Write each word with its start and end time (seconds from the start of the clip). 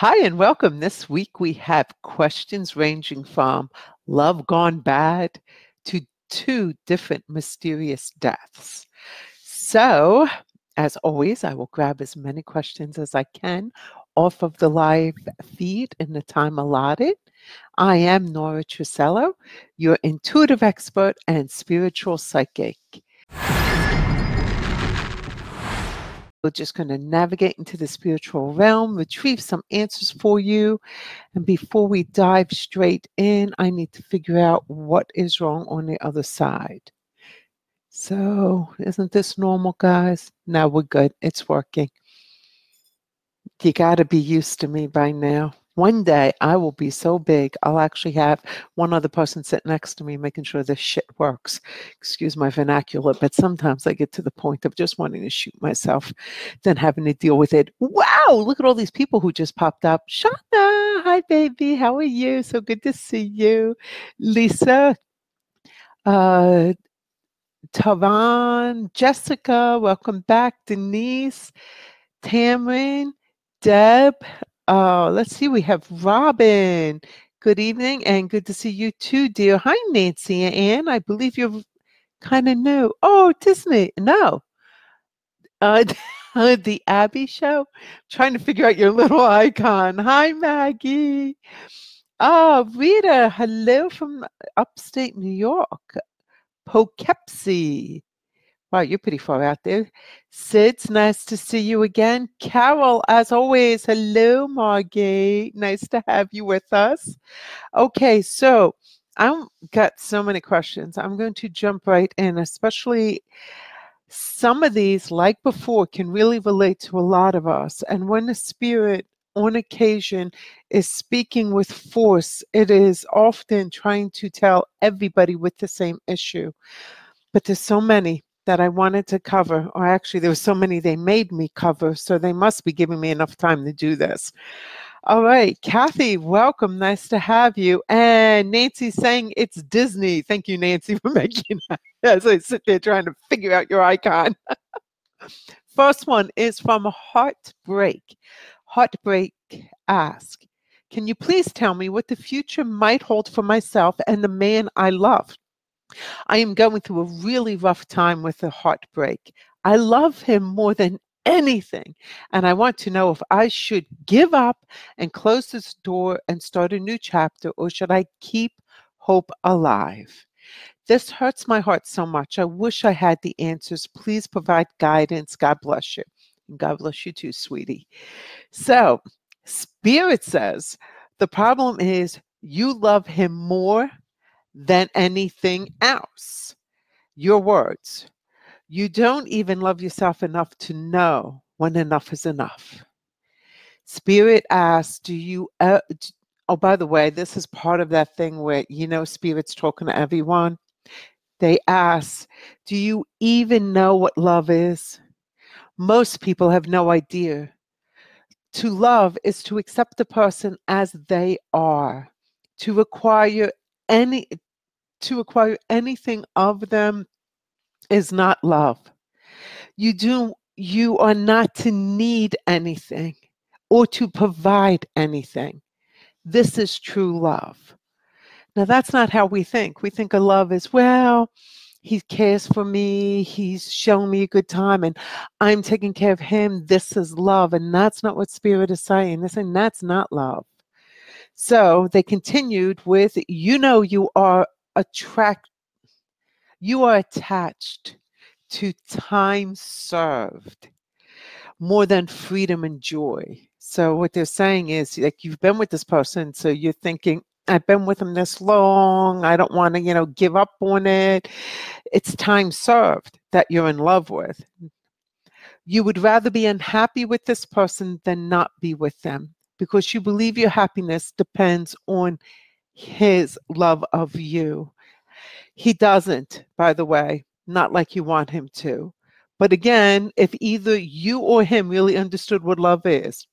Hi, 0.00 0.16
and 0.24 0.38
welcome. 0.38 0.78
This 0.78 1.10
week 1.10 1.40
we 1.40 1.52
have 1.54 1.92
questions 2.04 2.76
ranging 2.76 3.24
from 3.24 3.68
love 4.06 4.46
gone 4.46 4.78
bad 4.78 5.40
to 5.86 6.02
two 6.30 6.74
different 6.86 7.24
mysterious 7.28 8.12
deaths. 8.20 8.86
So, 9.42 10.28
as 10.76 10.96
always, 10.98 11.42
I 11.42 11.52
will 11.52 11.68
grab 11.72 12.00
as 12.00 12.14
many 12.14 12.42
questions 12.42 12.96
as 12.96 13.16
I 13.16 13.24
can 13.34 13.72
off 14.14 14.44
of 14.44 14.56
the 14.58 14.70
live 14.70 15.16
feed 15.42 15.96
in 15.98 16.12
the 16.12 16.22
time 16.22 16.60
allotted. 16.60 17.16
I 17.76 17.96
am 17.96 18.26
Nora 18.26 18.62
Trusello, 18.62 19.32
your 19.78 19.98
intuitive 20.04 20.62
expert 20.62 21.16
and 21.26 21.50
spiritual 21.50 22.18
psychic. 22.18 22.78
We're 26.42 26.50
just 26.50 26.74
going 26.74 26.88
to 26.88 26.98
navigate 26.98 27.56
into 27.58 27.76
the 27.76 27.86
spiritual 27.86 28.52
realm, 28.52 28.96
retrieve 28.96 29.40
some 29.40 29.62
answers 29.70 30.12
for 30.12 30.38
you. 30.38 30.80
And 31.34 31.44
before 31.44 31.88
we 31.88 32.04
dive 32.04 32.50
straight 32.52 33.08
in, 33.16 33.52
I 33.58 33.70
need 33.70 33.92
to 33.92 34.02
figure 34.02 34.38
out 34.38 34.64
what 34.68 35.10
is 35.14 35.40
wrong 35.40 35.66
on 35.68 35.86
the 35.86 36.00
other 36.00 36.22
side. 36.22 36.92
So, 37.90 38.72
isn't 38.78 39.10
this 39.10 39.36
normal, 39.36 39.74
guys? 39.78 40.30
Now 40.46 40.68
we're 40.68 40.82
good. 40.82 41.12
It's 41.20 41.48
working. 41.48 41.90
You 43.62 43.72
got 43.72 43.96
to 43.96 44.04
be 44.04 44.18
used 44.18 44.60
to 44.60 44.68
me 44.68 44.86
by 44.86 45.10
now 45.10 45.54
one 45.78 46.02
day 46.02 46.32
I 46.40 46.56
will 46.56 46.72
be 46.72 46.90
so 46.90 47.20
big, 47.20 47.54
I'll 47.62 47.78
actually 47.78 48.12
have 48.12 48.42
one 48.74 48.92
other 48.92 49.08
person 49.08 49.44
sit 49.44 49.64
next 49.64 49.94
to 49.94 50.04
me 50.04 50.16
making 50.16 50.42
sure 50.42 50.64
this 50.64 50.80
shit 50.80 51.04
works. 51.18 51.60
Excuse 51.96 52.36
my 52.36 52.50
vernacular, 52.50 53.14
but 53.14 53.32
sometimes 53.32 53.86
I 53.86 53.92
get 53.92 54.10
to 54.12 54.22
the 54.22 54.32
point 54.32 54.64
of 54.64 54.74
just 54.74 54.98
wanting 54.98 55.22
to 55.22 55.30
shoot 55.30 55.54
myself, 55.62 56.12
then 56.64 56.76
having 56.76 57.04
to 57.04 57.14
deal 57.14 57.38
with 57.38 57.54
it. 57.54 57.70
Wow, 57.78 58.26
look 58.30 58.58
at 58.58 58.66
all 58.66 58.74
these 58.74 58.90
people 58.90 59.20
who 59.20 59.30
just 59.30 59.54
popped 59.54 59.84
up. 59.84 60.02
Shauna, 60.10 60.32
hi, 60.52 61.22
baby. 61.28 61.76
How 61.76 61.96
are 61.96 62.02
you? 62.02 62.42
So 62.42 62.60
good 62.60 62.82
to 62.82 62.92
see 62.92 63.22
you. 63.22 63.76
Lisa, 64.18 64.96
uh, 66.04 66.72
Tavan, 67.72 68.92
Jessica, 68.94 69.78
welcome 69.80 70.24
back. 70.26 70.54
Denise, 70.66 71.52
Tamrin, 72.24 73.12
Deb, 73.60 74.14
Oh, 74.68 75.08
let's 75.12 75.34
see. 75.36 75.48
We 75.48 75.62
have 75.62 75.86
Robin. 76.04 77.00
Good 77.40 77.58
evening 77.58 78.04
and 78.06 78.28
good 78.30 78.44
to 78.46 78.54
see 78.54 78.70
you 78.70 78.92
too, 78.92 79.28
dear. 79.30 79.58
Hi, 79.58 79.74
Nancy 79.90 80.42
and. 80.44 80.90
I 80.90 80.98
believe 81.00 81.38
you're 81.38 81.62
kind 82.20 82.48
of 82.48 82.58
new. 82.58 82.92
Oh, 83.02 83.32
Disney. 83.40 83.92
No. 83.98 84.42
Uh, 85.62 85.84
the 86.34 86.82
Abby 86.86 87.26
show. 87.26 87.66
trying 88.10 88.34
to 88.34 88.38
figure 88.38 88.66
out 88.66 88.76
your 88.78 88.90
little 88.92 89.22
icon. 89.22 89.98
Hi, 89.98 90.32
Maggie. 90.34 91.36
Oh, 92.20 92.70
Rita. 92.76 93.30
Hello 93.34 93.88
from 93.90 94.26
upstate 94.58 95.16
New 95.16 95.32
York. 95.32 95.96
Poughkeepsie. 96.66 98.02
Wow, 98.70 98.80
you're 98.80 98.98
pretty 98.98 99.18
far 99.18 99.42
out 99.42 99.62
there. 99.64 99.90
Sid's 100.30 100.90
nice 100.90 101.24
to 101.24 101.38
see 101.38 101.58
you 101.58 101.84
again. 101.84 102.28
Carol, 102.38 103.02
as 103.08 103.32
always, 103.32 103.86
hello, 103.86 104.46
Margie. 104.46 105.52
Nice 105.54 105.88
to 105.88 106.02
have 106.06 106.28
you 106.32 106.44
with 106.44 106.70
us. 106.70 107.16
Okay, 107.74 108.20
so 108.20 108.74
I've 109.16 109.46
got 109.72 109.94
so 109.98 110.22
many 110.22 110.42
questions. 110.42 110.98
I'm 110.98 111.16
going 111.16 111.32
to 111.34 111.48
jump 111.48 111.86
right 111.86 112.12
in, 112.18 112.36
especially 112.36 113.22
some 114.08 114.62
of 114.62 114.74
these, 114.74 115.10
like 115.10 115.42
before, 115.42 115.86
can 115.86 116.10
really 116.10 116.38
relate 116.40 116.78
to 116.80 116.98
a 116.98 117.00
lot 117.00 117.34
of 117.34 117.46
us. 117.46 117.82
And 117.88 118.06
when 118.06 118.26
the 118.26 118.34
spirit 118.34 119.06
on 119.34 119.56
occasion 119.56 120.30
is 120.68 120.90
speaking 120.90 121.52
with 121.54 121.72
force, 121.72 122.44
it 122.52 122.70
is 122.70 123.06
often 123.14 123.70
trying 123.70 124.10
to 124.10 124.28
tell 124.28 124.66
everybody 124.82 125.36
with 125.36 125.56
the 125.56 125.68
same 125.68 125.98
issue. 126.06 126.52
But 127.32 127.44
there's 127.44 127.60
so 127.60 127.80
many 127.80 128.24
that 128.48 128.60
I 128.60 128.68
wanted 128.70 129.06
to 129.08 129.20
cover, 129.20 129.68
or 129.74 129.86
actually, 129.86 130.20
there 130.20 130.30
were 130.30 130.34
so 130.34 130.54
many 130.54 130.80
they 130.80 130.96
made 130.96 131.32
me 131.32 131.50
cover, 131.54 131.94
so 131.94 132.16
they 132.16 132.32
must 132.32 132.64
be 132.64 132.72
giving 132.72 132.98
me 132.98 133.10
enough 133.10 133.36
time 133.36 133.62
to 133.66 133.74
do 133.74 133.94
this. 133.94 134.32
All 135.04 135.22
right, 135.22 135.60
Kathy, 135.60 136.16
welcome. 136.16 136.78
Nice 136.78 137.08
to 137.08 137.18
have 137.18 137.58
you. 137.58 137.82
And 137.90 138.50
Nancy 138.50 138.90
saying 138.90 139.34
it's 139.36 139.62
Disney. 139.64 140.22
Thank 140.22 140.48
you, 140.48 140.56
Nancy, 140.56 140.94
for 141.02 141.10
making 141.10 141.60
that 141.68 141.78
as 142.02 142.26
I 142.26 142.38
sit 142.38 142.62
there 142.66 142.78
trying 142.78 143.04
to 143.04 143.12
figure 143.28 143.52
out 143.52 143.68
your 143.68 143.82
icon. 143.82 144.34
First 145.76 146.06
one 146.06 146.30
is 146.34 146.58
from 146.58 146.90
Heartbreak. 146.90 148.16
Heartbreak 148.64 149.34
ask, 149.88 150.40
Can 150.90 151.06
you 151.06 151.14
please 151.14 151.52
tell 151.52 151.74
me 151.74 151.90
what 151.90 152.08
the 152.08 152.16
future 152.16 152.64
might 152.64 153.02
hold 153.02 153.28
for 153.28 153.42
myself 153.42 153.96
and 154.06 154.24
the 154.24 154.28
man 154.28 154.70
I 154.74 154.88
love? 154.88 155.36
I 156.26 156.38
am 156.38 156.54
going 156.54 156.80
through 156.80 157.00
a 157.00 157.22
really 157.22 157.56
rough 157.56 157.86
time 157.86 158.22
with 158.22 158.42
a 158.42 158.50
heartbreak. 158.50 159.32
I 159.64 159.76
love 159.76 160.20
him 160.20 160.42
more 160.42 160.74
than 160.74 160.98
anything. 161.26 161.94
And 162.32 162.46
I 162.46 162.54
want 162.54 162.78
to 162.78 162.90
know 162.90 163.10
if 163.10 163.22
I 163.30 163.48
should 163.48 163.86
give 164.06 164.34
up 164.34 164.66
and 164.96 165.12
close 165.12 165.50
this 165.50 165.74
door 165.74 166.20
and 166.28 166.42
start 166.42 166.72
a 166.72 166.80
new 166.80 166.98
chapter, 166.98 167.50
or 167.50 167.70
should 167.70 167.90
I 167.90 168.06
keep 168.20 168.52
hope 168.98 169.30
alive? 169.44 170.26
This 170.86 171.10
hurts 171.10 171.46
my 171.46 171.60
heart 171.60 171.86
so 171.86 172.06
much. 172.06 172.38
I 172.38 172.44
wish 172.44 172.84
I 172.84 172.92
had 172.92 173.18
the 173.22 173.34
answers. 173.38 173.86
Please 173.86 174.26
provide 174.26 174.66
guidance. 174.78 175.36
God 175.36 175.58
bless 175.60 175.96
you. 175.98 176.04
And 176.48 176.58
God 176.58 176.78
bless 176.78 177.04
you 177.04 177.12
too, 177.12 177.32
sweetie. 177.32 177.86
So, 178.50 179.02
Spirit 179.44 180.24
says 180.24 180.78
the 181.18 181.28
problem 181.28 181.78
is 181.80 182.18
you 182.40 182.72
love 182.72 183.06
him 183.06 183.32
more 183.32 183.90
than 184.58 184.88
anything 184.94 185.72
else. 185.80 186.56
Your 187.14 187.38
words. 187.38 188.10
You 188.68 188.88
don't 188.88 189.28
even 189.28 189.60
love 189.60 189.80
yourself 189.80 190.22
enough 190.22 190.56
to 190.58 190.74
know 190.74 191.42
when 191.56 191.76
enough 191.76 192.12
is 192.12 192.26
enough. 192.26 192.84
Spirit 193.84 194.44
asks, 194.50 194.98
Do 194.98 195.14
you, 195.14 195.48
uh, 195.60 195.80
oh, 196.48 196.56
by 196.56 196.76
the 196.76 196.86
way, 196.86 197.08
this 197.08 197.36
is 197.36 197.46
part 197.46 197.80
of 197.80 197.88
that 197.90 198.16
thing 198.16 198.40
where, 198.40 198.64
you 198.68 198.86
know, 198.86 199.04
Spirit's 199.04 199.54
talking 199.54 199.86
to 199.86 199.96
everyone. 199.96 200.58
They 201.40 201.58
ask, 201.68 202.28
Do 202.66 202.76
you 202.76 203.06
even 203.20 203.72
know 203.72 203.96
what 203.96 204.18
love 204.18 204.50
is? 204.50 205.00
Most 205.78 206.20
people 206.20 206.50
have 206.50 206.66
no 206.66 206.90
idea. 206.90 207.52
To 208.54 208.70
love 208.70 209.16
is 209.24 209.42
to 209.44 209.58
accept 209.58 209.96
the 209.96 210.04
person 210.04 210.56
as 210.66 210.92
they 211.06 211.38
are, 211.52 212.08
to 212.58 212.74
require 212.74 213.52
any 213.88 214.28
to 215.00 215.20
acquire 215.20 215.56
anything 215.70 216.24
of 216.36 216.68
them 216.68 217.06
is 217.90 218.12
not 218.12 218.42
love. 218.42 218.78
You 219.76 219.92
do 219.92 220.34
you 220.56 220.98
are 220.98 221.14
not 221.14 221.54
to 221.54 221.70
need 221.70 222.36
anything 222.48 223.14
or 223.70 223.86
to 223.86 224.08
provide 224.08 224.84
anything. 224.96 225.62
This 226.24 226.58
is 226.58 226.78
true 226.78 227.20
love. 227.20 227.76
Now 228.56 228.64
that's 228.64 228.92
not 228.92 229.10
how 229.10 229.26
we 229.26 229.44
think. 229.44 229.82
We 229.82 229.90
think 229.90 230.14
of 230.14 230.22
love 230.22 230.50
as 230.50 230.72
well, 230.72 231.30
he 231.80 232.00
cares 232.02 232.46
for 232.46 232.64
me, 232.64 233.22
he's 233.22 233.72
showing 233.72 234.10
me 234.10 234.22
a 234.22 234.26
good 234.26 234.48
time, 234.48 234.84
and 234.84 234.96
I'm 235.40 235.62
taking 235.62 235.94
care 235.94 236.12
of 236.12 236.20
him. 236.20 236.66
This 236.66 236.96
is 236.96 237.14
love. 237.14 237.54
And 237.54 237.72
that's 237.72 238.02
not 238.02 238.16
what 238.16 238.30
spirit 238.30 238.70
is 238.70 238.82
saying. 238.82 239.20
They're 239.20 239.28
saying 239.28 239.52
that's 239.52 239.82
not 239.82 240.12
love. 240.12 240.44
So 241.34 241.88
they 241.92 242.02
continued 242.02 242.84
with, 242.84 243.16
you 243.28 243.58
know, 243.58 243.82
you 243.82 244.10
are 244.16 244.46
attract 244.76 245.48
you 246.60 246.84
are 246.84 246.96
attached 246.96 247.96
to 248.50 248.72
time 248.88 249.54
served 249.54 250.68
more 251.60 251.86
than 251.86 252.06
freedom 252.06 252.64
and 252.64 252.80
joy. 252.80 253.38
So 253.58 253.96
what 253.96 254.12
they're 254.12 254.24
saying 254.24 254.70
is 254.70 254.98
like 254.98 255.22
you've 255.22 255.40
been 255.40 255.58
with 255.58 255.70
this 255.70 255.84
person, 255.84 256.32
so 256.32 256.48
you're 256.48 256.72
thinking, 256.72 257.22
I've 257.46 257.66
been 257.66 257.86
with 257.86 257.98
them 257.98 258.14
this 258.14 258.40
long. 258.40 259.24
I 259.24 259.36
don't 259.36 259.54
want 259.54 259.74
to, 259.74 259.80
you 259.80 259.94
know, 259.94 260.06
give 260.06 260.36
up 260.36 260.54
on 260.60 260.86
it. 260.86 261.28
It's 261.92 262.14
time 262.16 262.50
served 262.50 263.18
that 263.32 263.46
you're 263.50 263.68
in 263.68 263.78
love 263.78 264.10
with. 264.10 264.44
You 265.64 265.84
would 265.84 265.98
rather 265.98 266.30
be 266.30 266.46
unhappy 266.46 267.04
with 267.04 267.24
this 267.24 267.44
person 267.44 268.00
than 268.04 268.28
not 268.28 268.50
be 268.60 268.74
with 268.74 269.00
them 269.02 269.34
because 269.58 269.92
you 269.92 270.00
believe 270.00 270.38
your 270.38 270.50
happiness 270.50 271.12
depends 271.16 271.74
on 271.86 272.18
his 272.78 273.36
love 273.48 273.84
of 273.92 274.14
you. 274.14 274.70
He 275.56 275.72
doesn't, 275.72 276.44
by 276.56 276.72
the 276.72 276.84
way, 276.84 277.24
not 277.48 277.72
like 277.72 277.96
you 277.96 278.04
want 278.04 278.30
him 278.30 278.48
to. 278.54 278.94
But 279.38 279.52
again, 279.52 280.12
if 280.16 280.30
either 280.40 280.78
you 280.78 281.18
or 281.18 281.42
him 281.42 281.68
really 281.68 281.96
understood 281.96 282.42
what 282.42 282.60
love 282.60 282.82
is, 282.86 283.26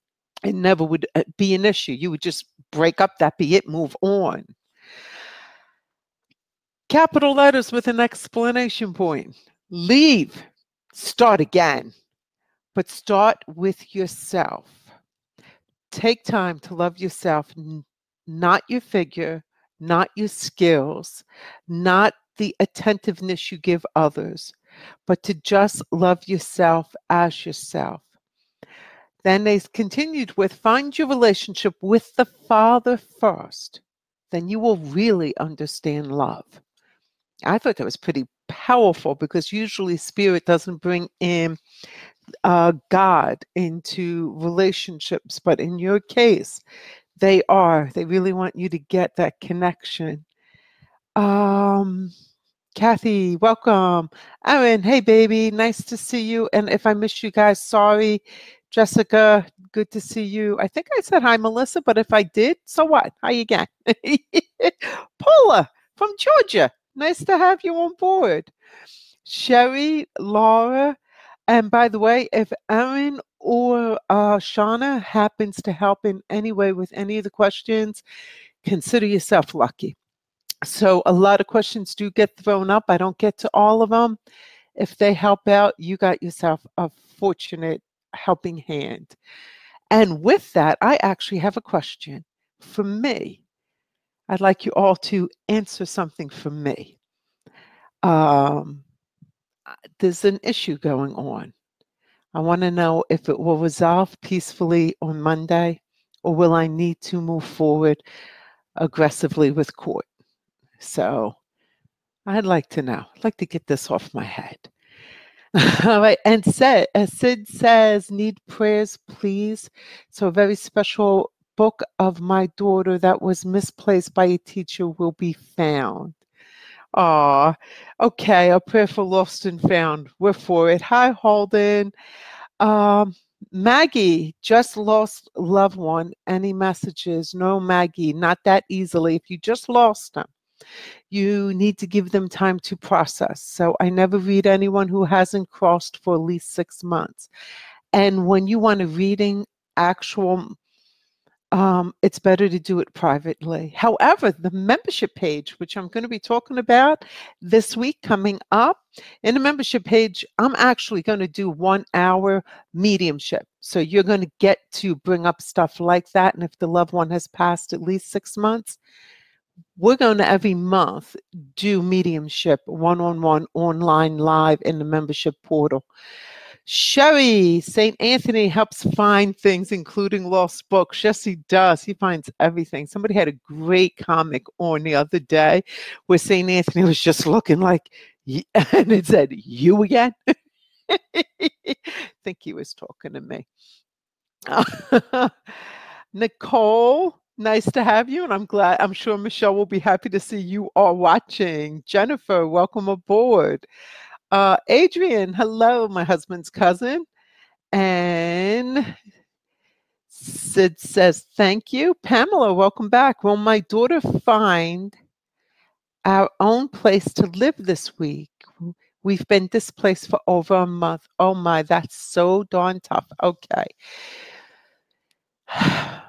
it 0.43 0.55
never 0.55 0.83
would 0.83 1.05
uh, 1.13 1.23
be 1.37 1.53
an 1.53 1.63
issue. 1.63 1.93
You 1.93 2.09
would 2.11 2.21
just 2.21 2.45
break 2.71 2.99
up 2.99 3.11
that 3.19 3.37
be 3.37 3.55
it, 3.55 3.67
move 3.67 3.95
on. 4.01 4.45
Capital 6.89 7.33
letters 7.33 7.71
with 7.71 7.87
an 7.87 7.99
explanation 7.99 8.93
point. 8.93 9.35
Leave, 9.69 10.41
start 10.93 11.39
again, 11.39 11.93
but 12.73 12.89
start 12.89 13.37
with 13.47 13.93
yourself 13.95 14.65
take 15.95 16.23
time 16.23 16.59
to 16.59 16.75
love 16.75 16.97
yourself, 16.97 17.47
not 18.27 18.63
your 18.67 18.81
figure, 18.81 19.43
not 19.79 20.09
your 20.15 20.27
skills, 20.27 21.23
not 21.67 22.13
the 22.37 22.55
attentiveness 22.59 23.51
you 23.51 23.57
give 23.57 23.85
others, 23.95 24.51
but 25.07 25.23
to 25.23 25.33
just 25.33 25.81
love 25.91 26.27
yourself 26.27 26.93
as 27.09 27.45
yourself. 27.45 28.01
Then 29.23 29.43
they 29.43 29.59
continued 29.73 30.35
with 30.37 30.53
find 30.53 30.97
your 30.97 31.07
relationship 31.07 31.75
with 31.81 32.15
the 32.15 32.25
Father 32.25 32.97
first. 32.97 33.81
Then 34.31 34.47
you 34.47 34.59
will 34.59 34.77
really 34.77 35.35
understand 35.37 36.11
love. 36.11 36.45
I 37.43 37.57
thought 37.57 37.77
that 37.77 37.85
was 37.85 37.97
pretty 37.97 38.27
powerful 38.47 39.15
because 39.15 39.51
usually 39.51 39.97
spirit 39.97 40.45
doesn't 40.45 40.81
bring 40.81 41.09
in 41.19 41.57
uh, 42.43 42.73
God 42.89 43.43
into 43.55 44.33
relationships, 44.37 45.39
but 45.39 45.59
in 45.59 45.79
your 45.79 45.99
case, 45.99 46.61
they 47.19 47.41
are. 47.49 47.89
They 47.93 48.05
really 48.05 48.33
want 48.33 48.55
you 48.55 48.69
to 48.69 48.79
get 48.79 49.15
that 49.15 49.39
connection. 49.39 50.25
Um, 51.15 52.11
Kathy, 52.75 53.37
welcome. 53.37 54.09
Aaron, 54.45 54.83
hey 54.83 54.99
baby, 54.99 55.49
nice 55.49 55.83
to 55.85 55.95
see 55.95 56.21
you. 56.21 56.49
And 56.51 56.69
if 56.69 56.85
I 56.85 56.93
miss 56.93 57.23
you 57.23 57.31
guys, 57.31 57.63
sorry. 57.63 58.21
Jessica, 58.69 59.45
good 59.71 59.89
to 59.91 60.01
see 60.01 60.23
you. 60.23 60.59
I 60.59 60.67
think 60.67 60.87
I 60.97 60.99
said 60.99 61.21
hi, 61.21 61.37
Melissa, 61.37 61.81
but 61.81 61.97
if 61.97 62.11
I 62.11 62.23
did, 62.23 62.57
so 62.65 62.83
what? 62.83 63.13
Hi 63.23 63.31
again. 63.31 63.67
Paula 65.19 65.69
from 65.95 66.11
Georgia, 66.19 66.69
nice 66.95 67.23
to 67.23 67.37
have 67.37 67.61
you 67.63 67.73
on 67.75 67.93
board. 67.97 68.51
Sherry, 69.23 70.07
Laura, 70.19 70.97
and 71.47 71.69
by 71.69 71.87
the 71.89 71.99
way, 71.99 72.27
if 72.33 72.51
Aaron 72.69 73.19
or 73.39 73.99
uh, 74.09 74.37
Shauna 74.37 75.01
happens 75.01 75.57
to 75.61 75.71
help 75.71 76.05
in 76.05 76.21
any 76.29 76.51
way 76.51 76.73
with 76.73 76.91
any 76.93 77.17
of 77.17 77.23
the 77.23 77.29
questions, 77.29 78.03
consider 78.63 79.05
yourself 79.05 79.53
lucky. 79.53 79.95
So 80.63 81.03
a 81.05 81.13
lot 81.13 81.41
of 81.41 81.47
questions 81.47 81.93
do 81.93 82.09
get 82.09 82.35
thrown 82.37 82.69
up. 82.69 82.85
I 82.87 82.97
don't 82.97 83.17
get 83.17 83.37
to 83.39 83.49
all 83.53 83.81
of 83.81 83.91
them. 83.91 84.17
If 84.73 84.97
they 84.97 85.13
help 85.13 85.47
out, 85.47 85.75
you 85.77 85.97
got 85.97 86.23
yourself 86.23 86.65
a 86.77 86.89
fortunate 87.17 87.81
helping 88.15 88.57
hand. 88.57 89.15
And 89.91 90.21
with 90.21 90.51
that, 90.53 90.77
I 90.81 90.97
actually 91.01 91.37
have 91.39 91.57
a 91.57 91.61
question 91.61 92.25
for 92.59 92.83
me. 92.83 93.41
I'd 94.27 94.41
like 94.41 94.65
you 94.65 94.71
all 94.71 94.95
to 94.95 95.29
answer 95.47 95.85
something 95.85 96.29
for 96.29 96.49
me. 96.49 96.97
Um, 98.01 98.83
Uh, 99.65 99.75
there's 99.99 100.25
an 100.25 100.39
issue 100.43 100.77
going 100.77 101.13
on. 101.15 101.53
I 102.33 102.39
want 102.39 102.61
to 102.61 102.71
know 102.71 103.03
if 103.09 103.29
it 103.29 103.39
will 103.39 103.57
resolve 103.57 104.15
peacefully 104.21 104.95
on 105.01 105.21
Monday 105.21 105.81
or 106.23 106.35
will 106.35 106.53
I 106.53 106.67
need 106.67 106.99
to 107.01 107.21
move 107.21 107.45
forward 107.45 108.01
aggressively 108.75 109.51
with 109.51 109.75
court? 109.75 110.05
So 110.79 111.35
I'd 112.25 112.45
like 112.45 112.67
to 112.69 112.81
know. 112.81 113.05
I'd 113.15 113.23
like 113.23 113.37
to 113.37 113.45
get 113.45 113.65
this 113.67 113.89
off 113.89 114.13
my 114.13 114.23
head. 114.23 114.57
All 115.85 116.01
right. 116.01 116.17
And 116.25 116.43
Sid, 116.43 116.87
as 116.93 117.09
uh, 117.09 117.15
Sid 117.15 117.47
says, 117.47 118.11
need 118.11 118.37
prayers, 118.47 118.97
please. 119.07 119.69
So 120.09 120.27
a 120.27 120.31
very 120.31 120.55
special 120.55 121.31
book 121.55 121.81
of 121.99 122.19
my 122.19 122.47
daughter 122.57 122.97
that 122.99 123.21
was 123.21 123.45
misplaced 123.45 124.13
by 124.13 124.25
a 124.25 124.37
teacher 124.39 124.87
will 124.89 125.13
be 125.13 125.33
found. 125.33 126.13
Ah, 126.95 127.55
okay. 127.99 128.51
A 128.51 128.59
prayer 128.59 128.87
for 128.87 129.03
lost 129.03 129.45
and 129.45 129.61
found. 129.61 130.09
We're 130.19 130.33
for 130.33 130.69
it. 130.71 130.81
Hi, 130.81 131.11
Holden. 131.11 131.91
Um, 132.59 133.13
Maggie 133.51 134.35
just 134.41 134.77
lost 134.77 135.29
loved 135.35 135.75
one. 135.75 136.13
Any 136.27 136.53
messages? 136.53 137.33
No, 137.33 137.59
Maggie, 137.59 138.13
not 138.13 138.39
that 138.45 138.63
easily. 138.69 139.15
If 139.15 139.29
you 139.29 139.37
just 139.37 139.67
lost 139.69 140.13
them, 140.13 140.27
you 141.09 141.53
need 141.53 141.77
to 141.79 141.87
give 141.87 142.11
them 142.11 142.29
time 142.29 142.59
to 142.61 142.77
process. 142.77 143.41
So 143.41 143.75
I 143.81 143.89
never 143.89 144.17
read 144.17 144.47
anyone 144.47 144.87
who 144.87 145.03
hasn't 145.03 145.49
crossed 145.49 146.01
for 146.03 146.15
at 146.15 146.21
least 146.21 146.53
six 146.53 146.83
months. 146.83 147.29
And 147.93 148.25
when 148.25 148.47
you 148.47 148.57
want 148.59 148.81
a 148.81 148.87
reading, 148.87 149.45
actual 149.77 150.55
um, 151.55 151.93
it's 152.01 152.19
better 152.19 152.49
to 152.49 152.59
do 152.59 152.81
it 152.81 152.93
privately. 152.93 153.69
However, 153.69 154.33
the 154.33 154.51
membership 154.51 155.15
page, 155.15 155.57
which 155.57 155.77
I'm 155.77 155.87
going 155.87 156.01
to 156.01 156.09
be 156.09 156.19
talking 156.19 156.57
about 156.57 157.05
this 157.41 157.77
week 157.77 157.97
coming 158.03 158.41
up, 158.51 158.79
in 159.23 159.35
the 159.35 159.39
membership 159.39 159.85
page, 159.85 160.25
I'm 160.37 160.53
actually 160.55 161.01
going 161.01 161.19
to 161.19 161.29
do 161.29 161.49
one 161.49 161.85
hour 161.93 162.43
mediumship. 162.73 163.47
So 163.61 163.79
you're 163.79 164.03
going 164.03 164.19
to 164.19 164.31
get 164.39 164.69
to 164.73 164.95
bring 164.97 165.25
up 165.25 165.41
stuff 165.41 165.79
like 165.79 166.11
that. 166.11 166.33
And 166.33 166.43
if 166.43 166.59
the 166.59 166.67
loved 166.67 166.91
one 166.91 167.09
has 167.11 167.25
passed 167.25 167.71
at 167.71 167.81
least 167.81 168.11
six 168.11 168.35
months, 168.35 168.77
we're 169.77 169.95
going 169.95 170.17
to 170.17 170.27
every 170.27 170.55
month 170.55 171.15
do 171.55 171.81
mediumship 171.81 172.59
one 172.65 172.99
on 172.99 173.21
one 173.21 173.45
online 173.53 174.17
live 174.17 174.61
in 174.65 174.77
the 174.77 174.83
membership 174.83 175.35
portal. 175.41 175.85
Sherry, 176.65 177.61
St. 177.61 177.95
Anthony 177.99 178.47
helps 178.47 178.83
find 178.95 179.37
things, 179.37 179.71
including 179.71 180.29
lost 180.29 180.67
books. 180.69 181.03
Yes, 181.03 181.23
he 181.23 181.35
does. 181.47 181.83
He 181.83 181.93
finds 181.93 182.29
everything. 182.39 182.87
Somebody 182.87 183.13
had 183.13 183.27
a 183.27 183.33
great 183.33 183.95
comic 183.97 184.45
on 184.57 184.81
the 184.81 184.95
other 184.95 185.19
day 185.19 185.61
where 186.07 186.17
St. 186.17 186.49
Anthony 186.49 186.83
was 186.83 186.99
just 186.99 187.27
looking 187.27 187.59
like, 187.59 187.83
and 188.25 188.91
it 188.91 189.05
said, 189.05 189.31
You 189.31 189.83
again? 189.83 190.11
I 190.27 191.23
think 192.23 192.39
he 192.41 192.53
was 192.53 192.73
talking 192.73 193.13
to 193.13 193.21
me. 193.21 193.45
Nicole, 196.13 197.19
nice 197.37 197.71
to 197.71 197.83
have 197.83 198.09
you. 198.09 198.23
And 198.23 198.33
I'm 198.33 198.45
glad, 198.45 198.81
I'm 198.81 198.93
sure 198.93 199.19
Michelle 199.19 199.55
will 199.55 199.67
be 199.67 199.79
happy 199.79 200.09
to 200.09 200.19
see 200.19 200.39
you 200.39 200.71
all 200.75 200.97
watching. 200.97 201.83
Jennifer, 201.85 202.47
welcome 202.47 202.89
aboard. 202.89 203.67
Uh, 204.35 204.57
Adrian, 204.67 205.33
hello, 205.33 205.87
my 205.87 206.03
husband's 206.03 206.49
cousin. 206.49 207.05
And 207.71 208.93
Sid 210.09 210.77
says, 210.77 211.25
thank 211.37 211.71
you. 211.71 211.93
Pamela, 212.03 212.53
welcome 212.53 212.89
back. 212.89 213.23
Will 213.23 213.37
my 213.37 213.61
daughter 213.61 214.01
find 214.01 214.93
our 216.03 216.29
own 216.41 216.67
place 216.67 217.05
to 217.13 217.27
live 217.27 217.55
this 217.57 217.97
week? 217.97 218.29
We've 219.03 219.25
been 219.29 219.47
displaced 219.47 220.09
for 220.09 220.19
over 220.27 220.55
a 220.55 220.67
month. 220.67 221.07
Oh 221.17 221.33
my, 221.33 221.63
that's 221.63 221.95
so 221.95 222.43
darn 222.43 222.81
tough. 222.81 223.07
Okay. 223.23 223.67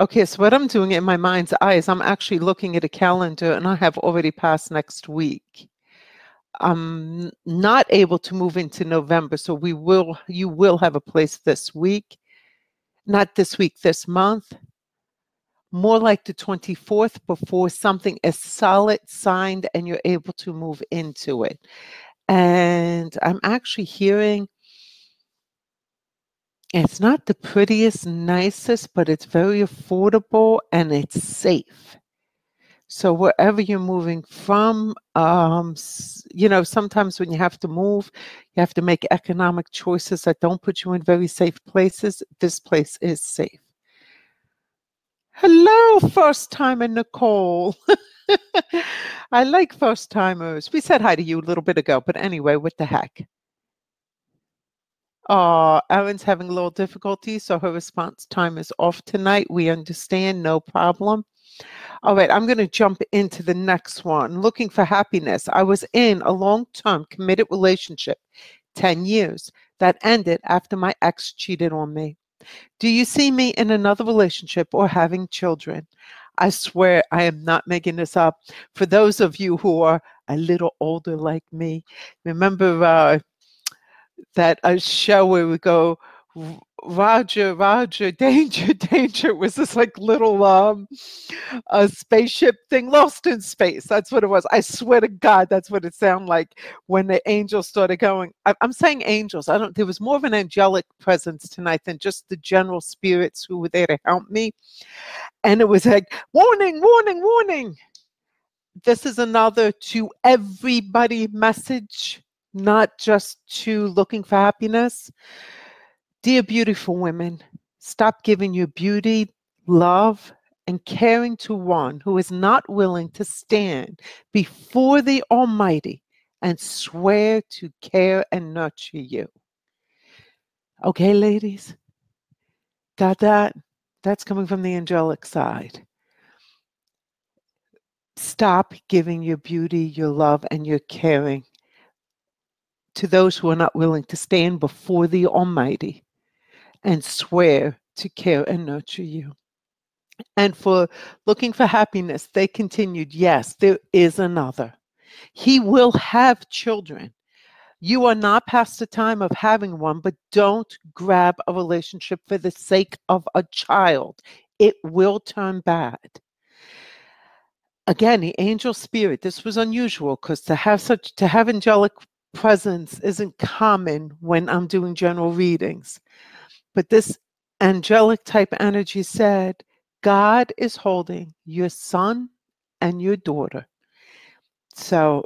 Okay, 0.00 0.24
so 0.24 0.42
what 0.42 0.52
I'm 0.52 0.66
doing 0.66 0.90
in 0.90 1.04
my 1.04 1.16
mind's 1.16 1.54
eye 1.60 1.74
is 1.74 1.88
I'm 1.88 2.02
actually 2.02 2.40
looking 2.40 2.74
at 2.76 2.82
a 2.82 2.88
calendar 2.88 3.52
and 3.52 3.66
I 3.66 3.76
have 3.76 3.96
already 3.98 4.32
passed 4.32 4.72
next 4.72 5.08
week. 5.08 5.68
I'm 6.60 7.30
not 7.46 7.86
able 7.90 8.18
to 8.20 8.34
move 8.34 8.56
into 8.56 8.84
November, 8.84 9.36
so 9.36 9.54
we 9.54 9.72
will 9.72 10.18
you 10.28 10.48
will 10.48 10.78
have 10.78 10.96
a 10.96 11.00
place 11.00 11.38
this 11.38 11.74
week. 11.76 12.18
Not 13.06 13.36
this 13.36 13.56
week, 13.56 13.80
this 13.82 14.08
month. 14.08 14.52
More 15.70 15.98
like 16.00 16.24
the 16.24 16.34
24th 16.34 17.18
before 17.28 17.68
something 17.68 18.18
is 18.24 18.38
solid 18.38 18.98
signed 19.06 19.68
and 19.74 19.86
you're 19.86 20.00
able 20.04 20.32
to 20.34 20.52
move 20.52 20.82
into 20.90 21.44
it. 21.44 21.58
And 22.28 23.16
I'm 23.22 23.40
actually 23.44 23.84
hearing 23.84 24.48
it's 26.74 26.98
not 26.98 27.26
the 27.26 27.34
prettiest, 27.34 28.04
nicest, 28.04 28.94
but 28.94 29.08
it's 29.08 29.26
very 29.26 29.60
affordable 29.60 30.58
and 30.72 30.92
it's 30.92 31.22
safe. 31.22 31.96
So 32.88 33.12
wherever 33.12 33.60
you're 33.60 33.78
moving 33.78 34.22
from, 34.24 34.94
um, 35.14 35.76
you 36.34 36.48
know, 36.48 36.64
sometimes 36.64 37.20
when 37.20 37.30
you 37.30 37.38
have 37.38 37.60
to 37.60 37.68
move, 37.68 38.10
you 38.54 38.60
have 38.60 38.74
to 38.74 38.82
make 38.82 39.06
economic 39.12 39.70
choices 39.70 40.22
that 40.22 40.40
don't 40.40 40.60
put 40.60 40.82
you 40.84 40.94
in 40.94 41.02
very 41.02 41.28
safe 41.28 41.64
places. 41.64 42.22
This 42.40 42.58
place 42.58 42.98
is 43.00 43.22
safe. 43.22 43.60
Hello, 45.32 46.00
first 46.10 46.50
timer 46.50 46.88
Nicole. 46.88 47.76
I 49.32 49.44
like 49.44 49.72
first 49.78 50.10
timers. 50.10 50.72
We 50.72 50.80
said 50.80 51.00
hi 51.00 51.14
to 51.14 51.22
you 51.22 51.38
a 51.38 51.46
little 51.46 51.62
bit 51.62 51.78
ago, 51.78 52.02
but 52.04 52.16
anyway, 52.16 52.56
what 52.56 52.76
the 52.78 52.84
heck? 52.84 53.26
Uh, 55.28 55.80
Erin's 55.90 56.22
having 56.22 56.48
a 56.48 56.52
little 56.52 56.70
difficulty, 56.70 57.38
so 57.38 57.58
her 57.58 57.72
response 57.72 58.26
time 58.26 58.58
is 58.58 58.72
off 58.78 59.02
tonight. 59.02 59.46
We 59.50 59.70
understand, 59.70 60.42
no 60.42 60.60
problem. 60.60 61.24
All 62.02 62.16
right, 62.16 62.30
I'm 62.30 62.46
going 62.46 62.58
to 62.58 62.66
jump 62.66 63.00
into 63.12 63.42
the 63.42 63.54
next 63.54 64.04
one. 64.04 64.40
Looking 64.40 64.68
for 64.68 64.84
happiness. 64.84 65.48
I 65.52 65.62
was 65.62 65.84
in 65.92 66.20
a 66.22 66.32
long 66.32 66.66
term 66.72 67.06
committed 67.10 67.46
relationship, 67.50 68.18
10 68.74 69.06
years, 69.06 69.50
that 69.78 69.98
ended 70.02 70.40
after 70.44 70.76
my 70.76 70.94
ex 71.00 71.32
cheated 71.32 71.72
on 71.72 71.94
me. 71.94 72.16
Do 72.78 72.88
you 72.88 73.04
see 73.04 73.30
me 73.30 73.50
in 73.50 73.70
another 73.70 74.04
relationship 74.04 74.68
or 74.72 74.86
having 74.86 75.28
children? 75.28 75.86
I 76.38 76.50
swear 76.50 77.02
I 77.12 77.22
am 77.22 77.44
not 77.44 77.66
making 77.66 77.96
this 77.96 78.16
up. 78.16 78.40
For 78.74 78.86
those 78.86 79.20
of 79.20 79.38
you 79.38 79.56
who 79.56 79.82
are 79.82 80.02
a 80.28 80.36
little 80.36 80.74
older 80.80 81.16
like 81.16 81.44
me, 81.52 81.84
remember 82.24 82.82
uh, 82.84 83.18
that 84.34 84.58
a 84.64 84.78
show 84.78 85.26
where 85.26 85.46
we 85.46 85.58
go 85.58 85.98
Roger, 86.82 87.54
Roger, 87.54 88.10
danger, 88.12 88.74
danger 88.74 89.28
it 89.28 89.36
was 89.36 89.54
this 89.54 89.76
like 89.76 89.96
little 89.98 90.42
um 90.44 90.88
a 91.68 91.88
spaceship 91.88 92.56
thing 92.68 92.90
lost 92.90 93.26
in 93.26 93.40
space. 93.40 93.84
That's 93.84 94.10
what 94.10 94.24
it 94.24 94.28
was. 94.28 94.46
I 94.50 94.60
swear 94.60 95.00
to 95.00 95.08
God, 95.08 95.48
that's 95.48 95.70
what 95.70 95.84
it 95.84 95.94
sounded 95.94 96.28
like 96.28 96.58
when 96.86 97.06
the 97.06 97.22
angels 97.28 97.68
started 97.68 97.98
going. 97.98 98.32
I, 98.44 98.54
I'm 98.60 98.72
saying 98.72 99.02
angels. 99.06 99.48
I 99.48 99.58
don't 99.58 99.74
there 99.74 99.86
was 99.86 100.00
more 100.00 100.16
of 100.16 100.24
an 100.24 100.34
angelic 100.34 100.86
presence 101.00 101.48
tonight 101.48 101.82
than 101.84 101.98
just 101.98 102.28
the 102.28 102.36
general 102.38 102.80
spirits 102.80 103.46
who 103.48 103.58
were 103.58 103.68
there 103.68 103.86
to 103.86 103.98
help 104.04 104.28
me. 104.28 104.52
And 105.44 105.60
it 105.60 105.68
was 105.68 105.86
like, 105.86 106.12
warning, 106.32 106.80
warning, 106.80 107.22
warning. 107.22 107.76
This 108.84 109.06
is 109.06 109.18
another 109.18 109.70
to 109.70 110.10
everybody 110.24 111.28
message, 111.28 112.22
not 112.54 112.90
just 112.98 113.38
to 113.48 113.88
looking 113.88 114.22
for 114.22 114.36
happiness 114.36 115.10
Dear 116.24 116.42
beautiful 116.42 116.96
women, 116.96 117.42
stop 117.80 118.22
giving 118.22 118.54
your 118.54 118.68
beauty, 118.68 119.34
love, 119.66 120.32
and 120.66 120.82
caring 120.86 121.36
to 121.36 121.52
one 121.52 122.00
who 122.00 122.16
is 122.16 122.32
not 122.32 122.66
willing 122.66 123.10
to 123.10 123.26
stand 123.26 124.00
before 124.32 125.02
the 125.02 125.22
Almighty 125.30 126.02
and 126.40 126.58
swear 126.58 127.42
to 127.50 127.70
care 127.82 128.24
and 128.32 128.54
nurture 128.54 128.96
you. 128.96 129.28
Okay, 130.82 131.12
ladies? 131.12 131.76
Got 132.96 133.18
that? 133.18 133.54
That's 134.02 134.24
coming 134.24 134.46
from 134.46 134.62
the 134.62 134.74
angelic 134.74 135.26
side. 135.26 135.86
Stop 138.16 138.72
giving 138.88 139.22
your 139.22 139.36
beauty, 139.36 139.80
your 139.80 140.08
love, 140.08 140.42
and 140.50 140.66
your 140.66 140.78
caring 140.78 141.44
to 142.94 143.06
those 143.06 143.36
who 143.36 143.50
are 143.50 143.56
not 143.56 143.74
willing 143.74 144.04
to 144.04 144.16
stand 144.16 144.60
before 144.60 145.06
the 145.06 145.26
Almighty 145.26 146.04
and 146.82 147.04
swear 147.04 147.78
to 147.96 148.08
care 148.08 148.48
and 148.48 148.66
nurture 148.66 149.02
you. 149.02 149.32
And 150.36 150.56
for 150.56 150.88
looking 151.26 151.52
for 151.52 151.66
happiness, 151.66 152.28
they 152.32 152.46
continued, 152.46 153.12
Yes, 153.12 153.56
there 153.56 153.78
is 153.92 154.18
another. 154.18 154.72
He 155.32 155.60
will 155.60 155.92
have 155.92 156.48
children. 156.48 157.12
You 157.80 158.06
are 158.06 158.14
not 158.14 158.46
past 158.46 158.78
the 158.78 158.86
time 158.86 159.20
of 159.22 159.30
having 159.32 159.78
one, 159.78 160.00
but 160.00 160.14
don't 160.32 160.78
grab 160.94 161.36
a 161.46 161.52
relationship 161.52 162.20
for 162.26 162.38
the 162.38 162.50
sake 162.50 162.96
of 163.08 163.28
a 163.34 163.42
child. 163.50 164.20
It 164.58 164.76
will 164.82 165.20
turn 165.20 165.60
bad. 165.60 165.98
Again, 167.86 168.20
the 168.20 168.34
angel 168.38 168.72
spirit, 168.72 169.20
this 169.20 169.44
was 169.44 169.58
unusual 169.58 170.16
because 170.16 170.40
to 170.42 170.54
have 170.54 170.80
such 170.80 171.14
to 171.16 171.26
have 171.26 171.48
angelic 171.50 171.92
presence 172.34 173.00
isn't 173.00 173.38
common 173.38 174.12
when 174.20 174.48
I'm 174.48 174.66
doing 174.66 174.94
general 174.94 175.32
readings. 175.32 176.00
But 176.74 176.88
this 176.90 177.18
angelic 177.60 178.24
type 178.24 178.52
energy 178.60 179.02
said, 179.02 179.62
God 180.02 180.52
is 180.58 180.76
holding 180.76 181.32
your 181.46 181.68
son 181.70 182.28
and 182.80 183.00
your 183.00 183.16
daughter. 183.16 183.66
So 184.74 185.24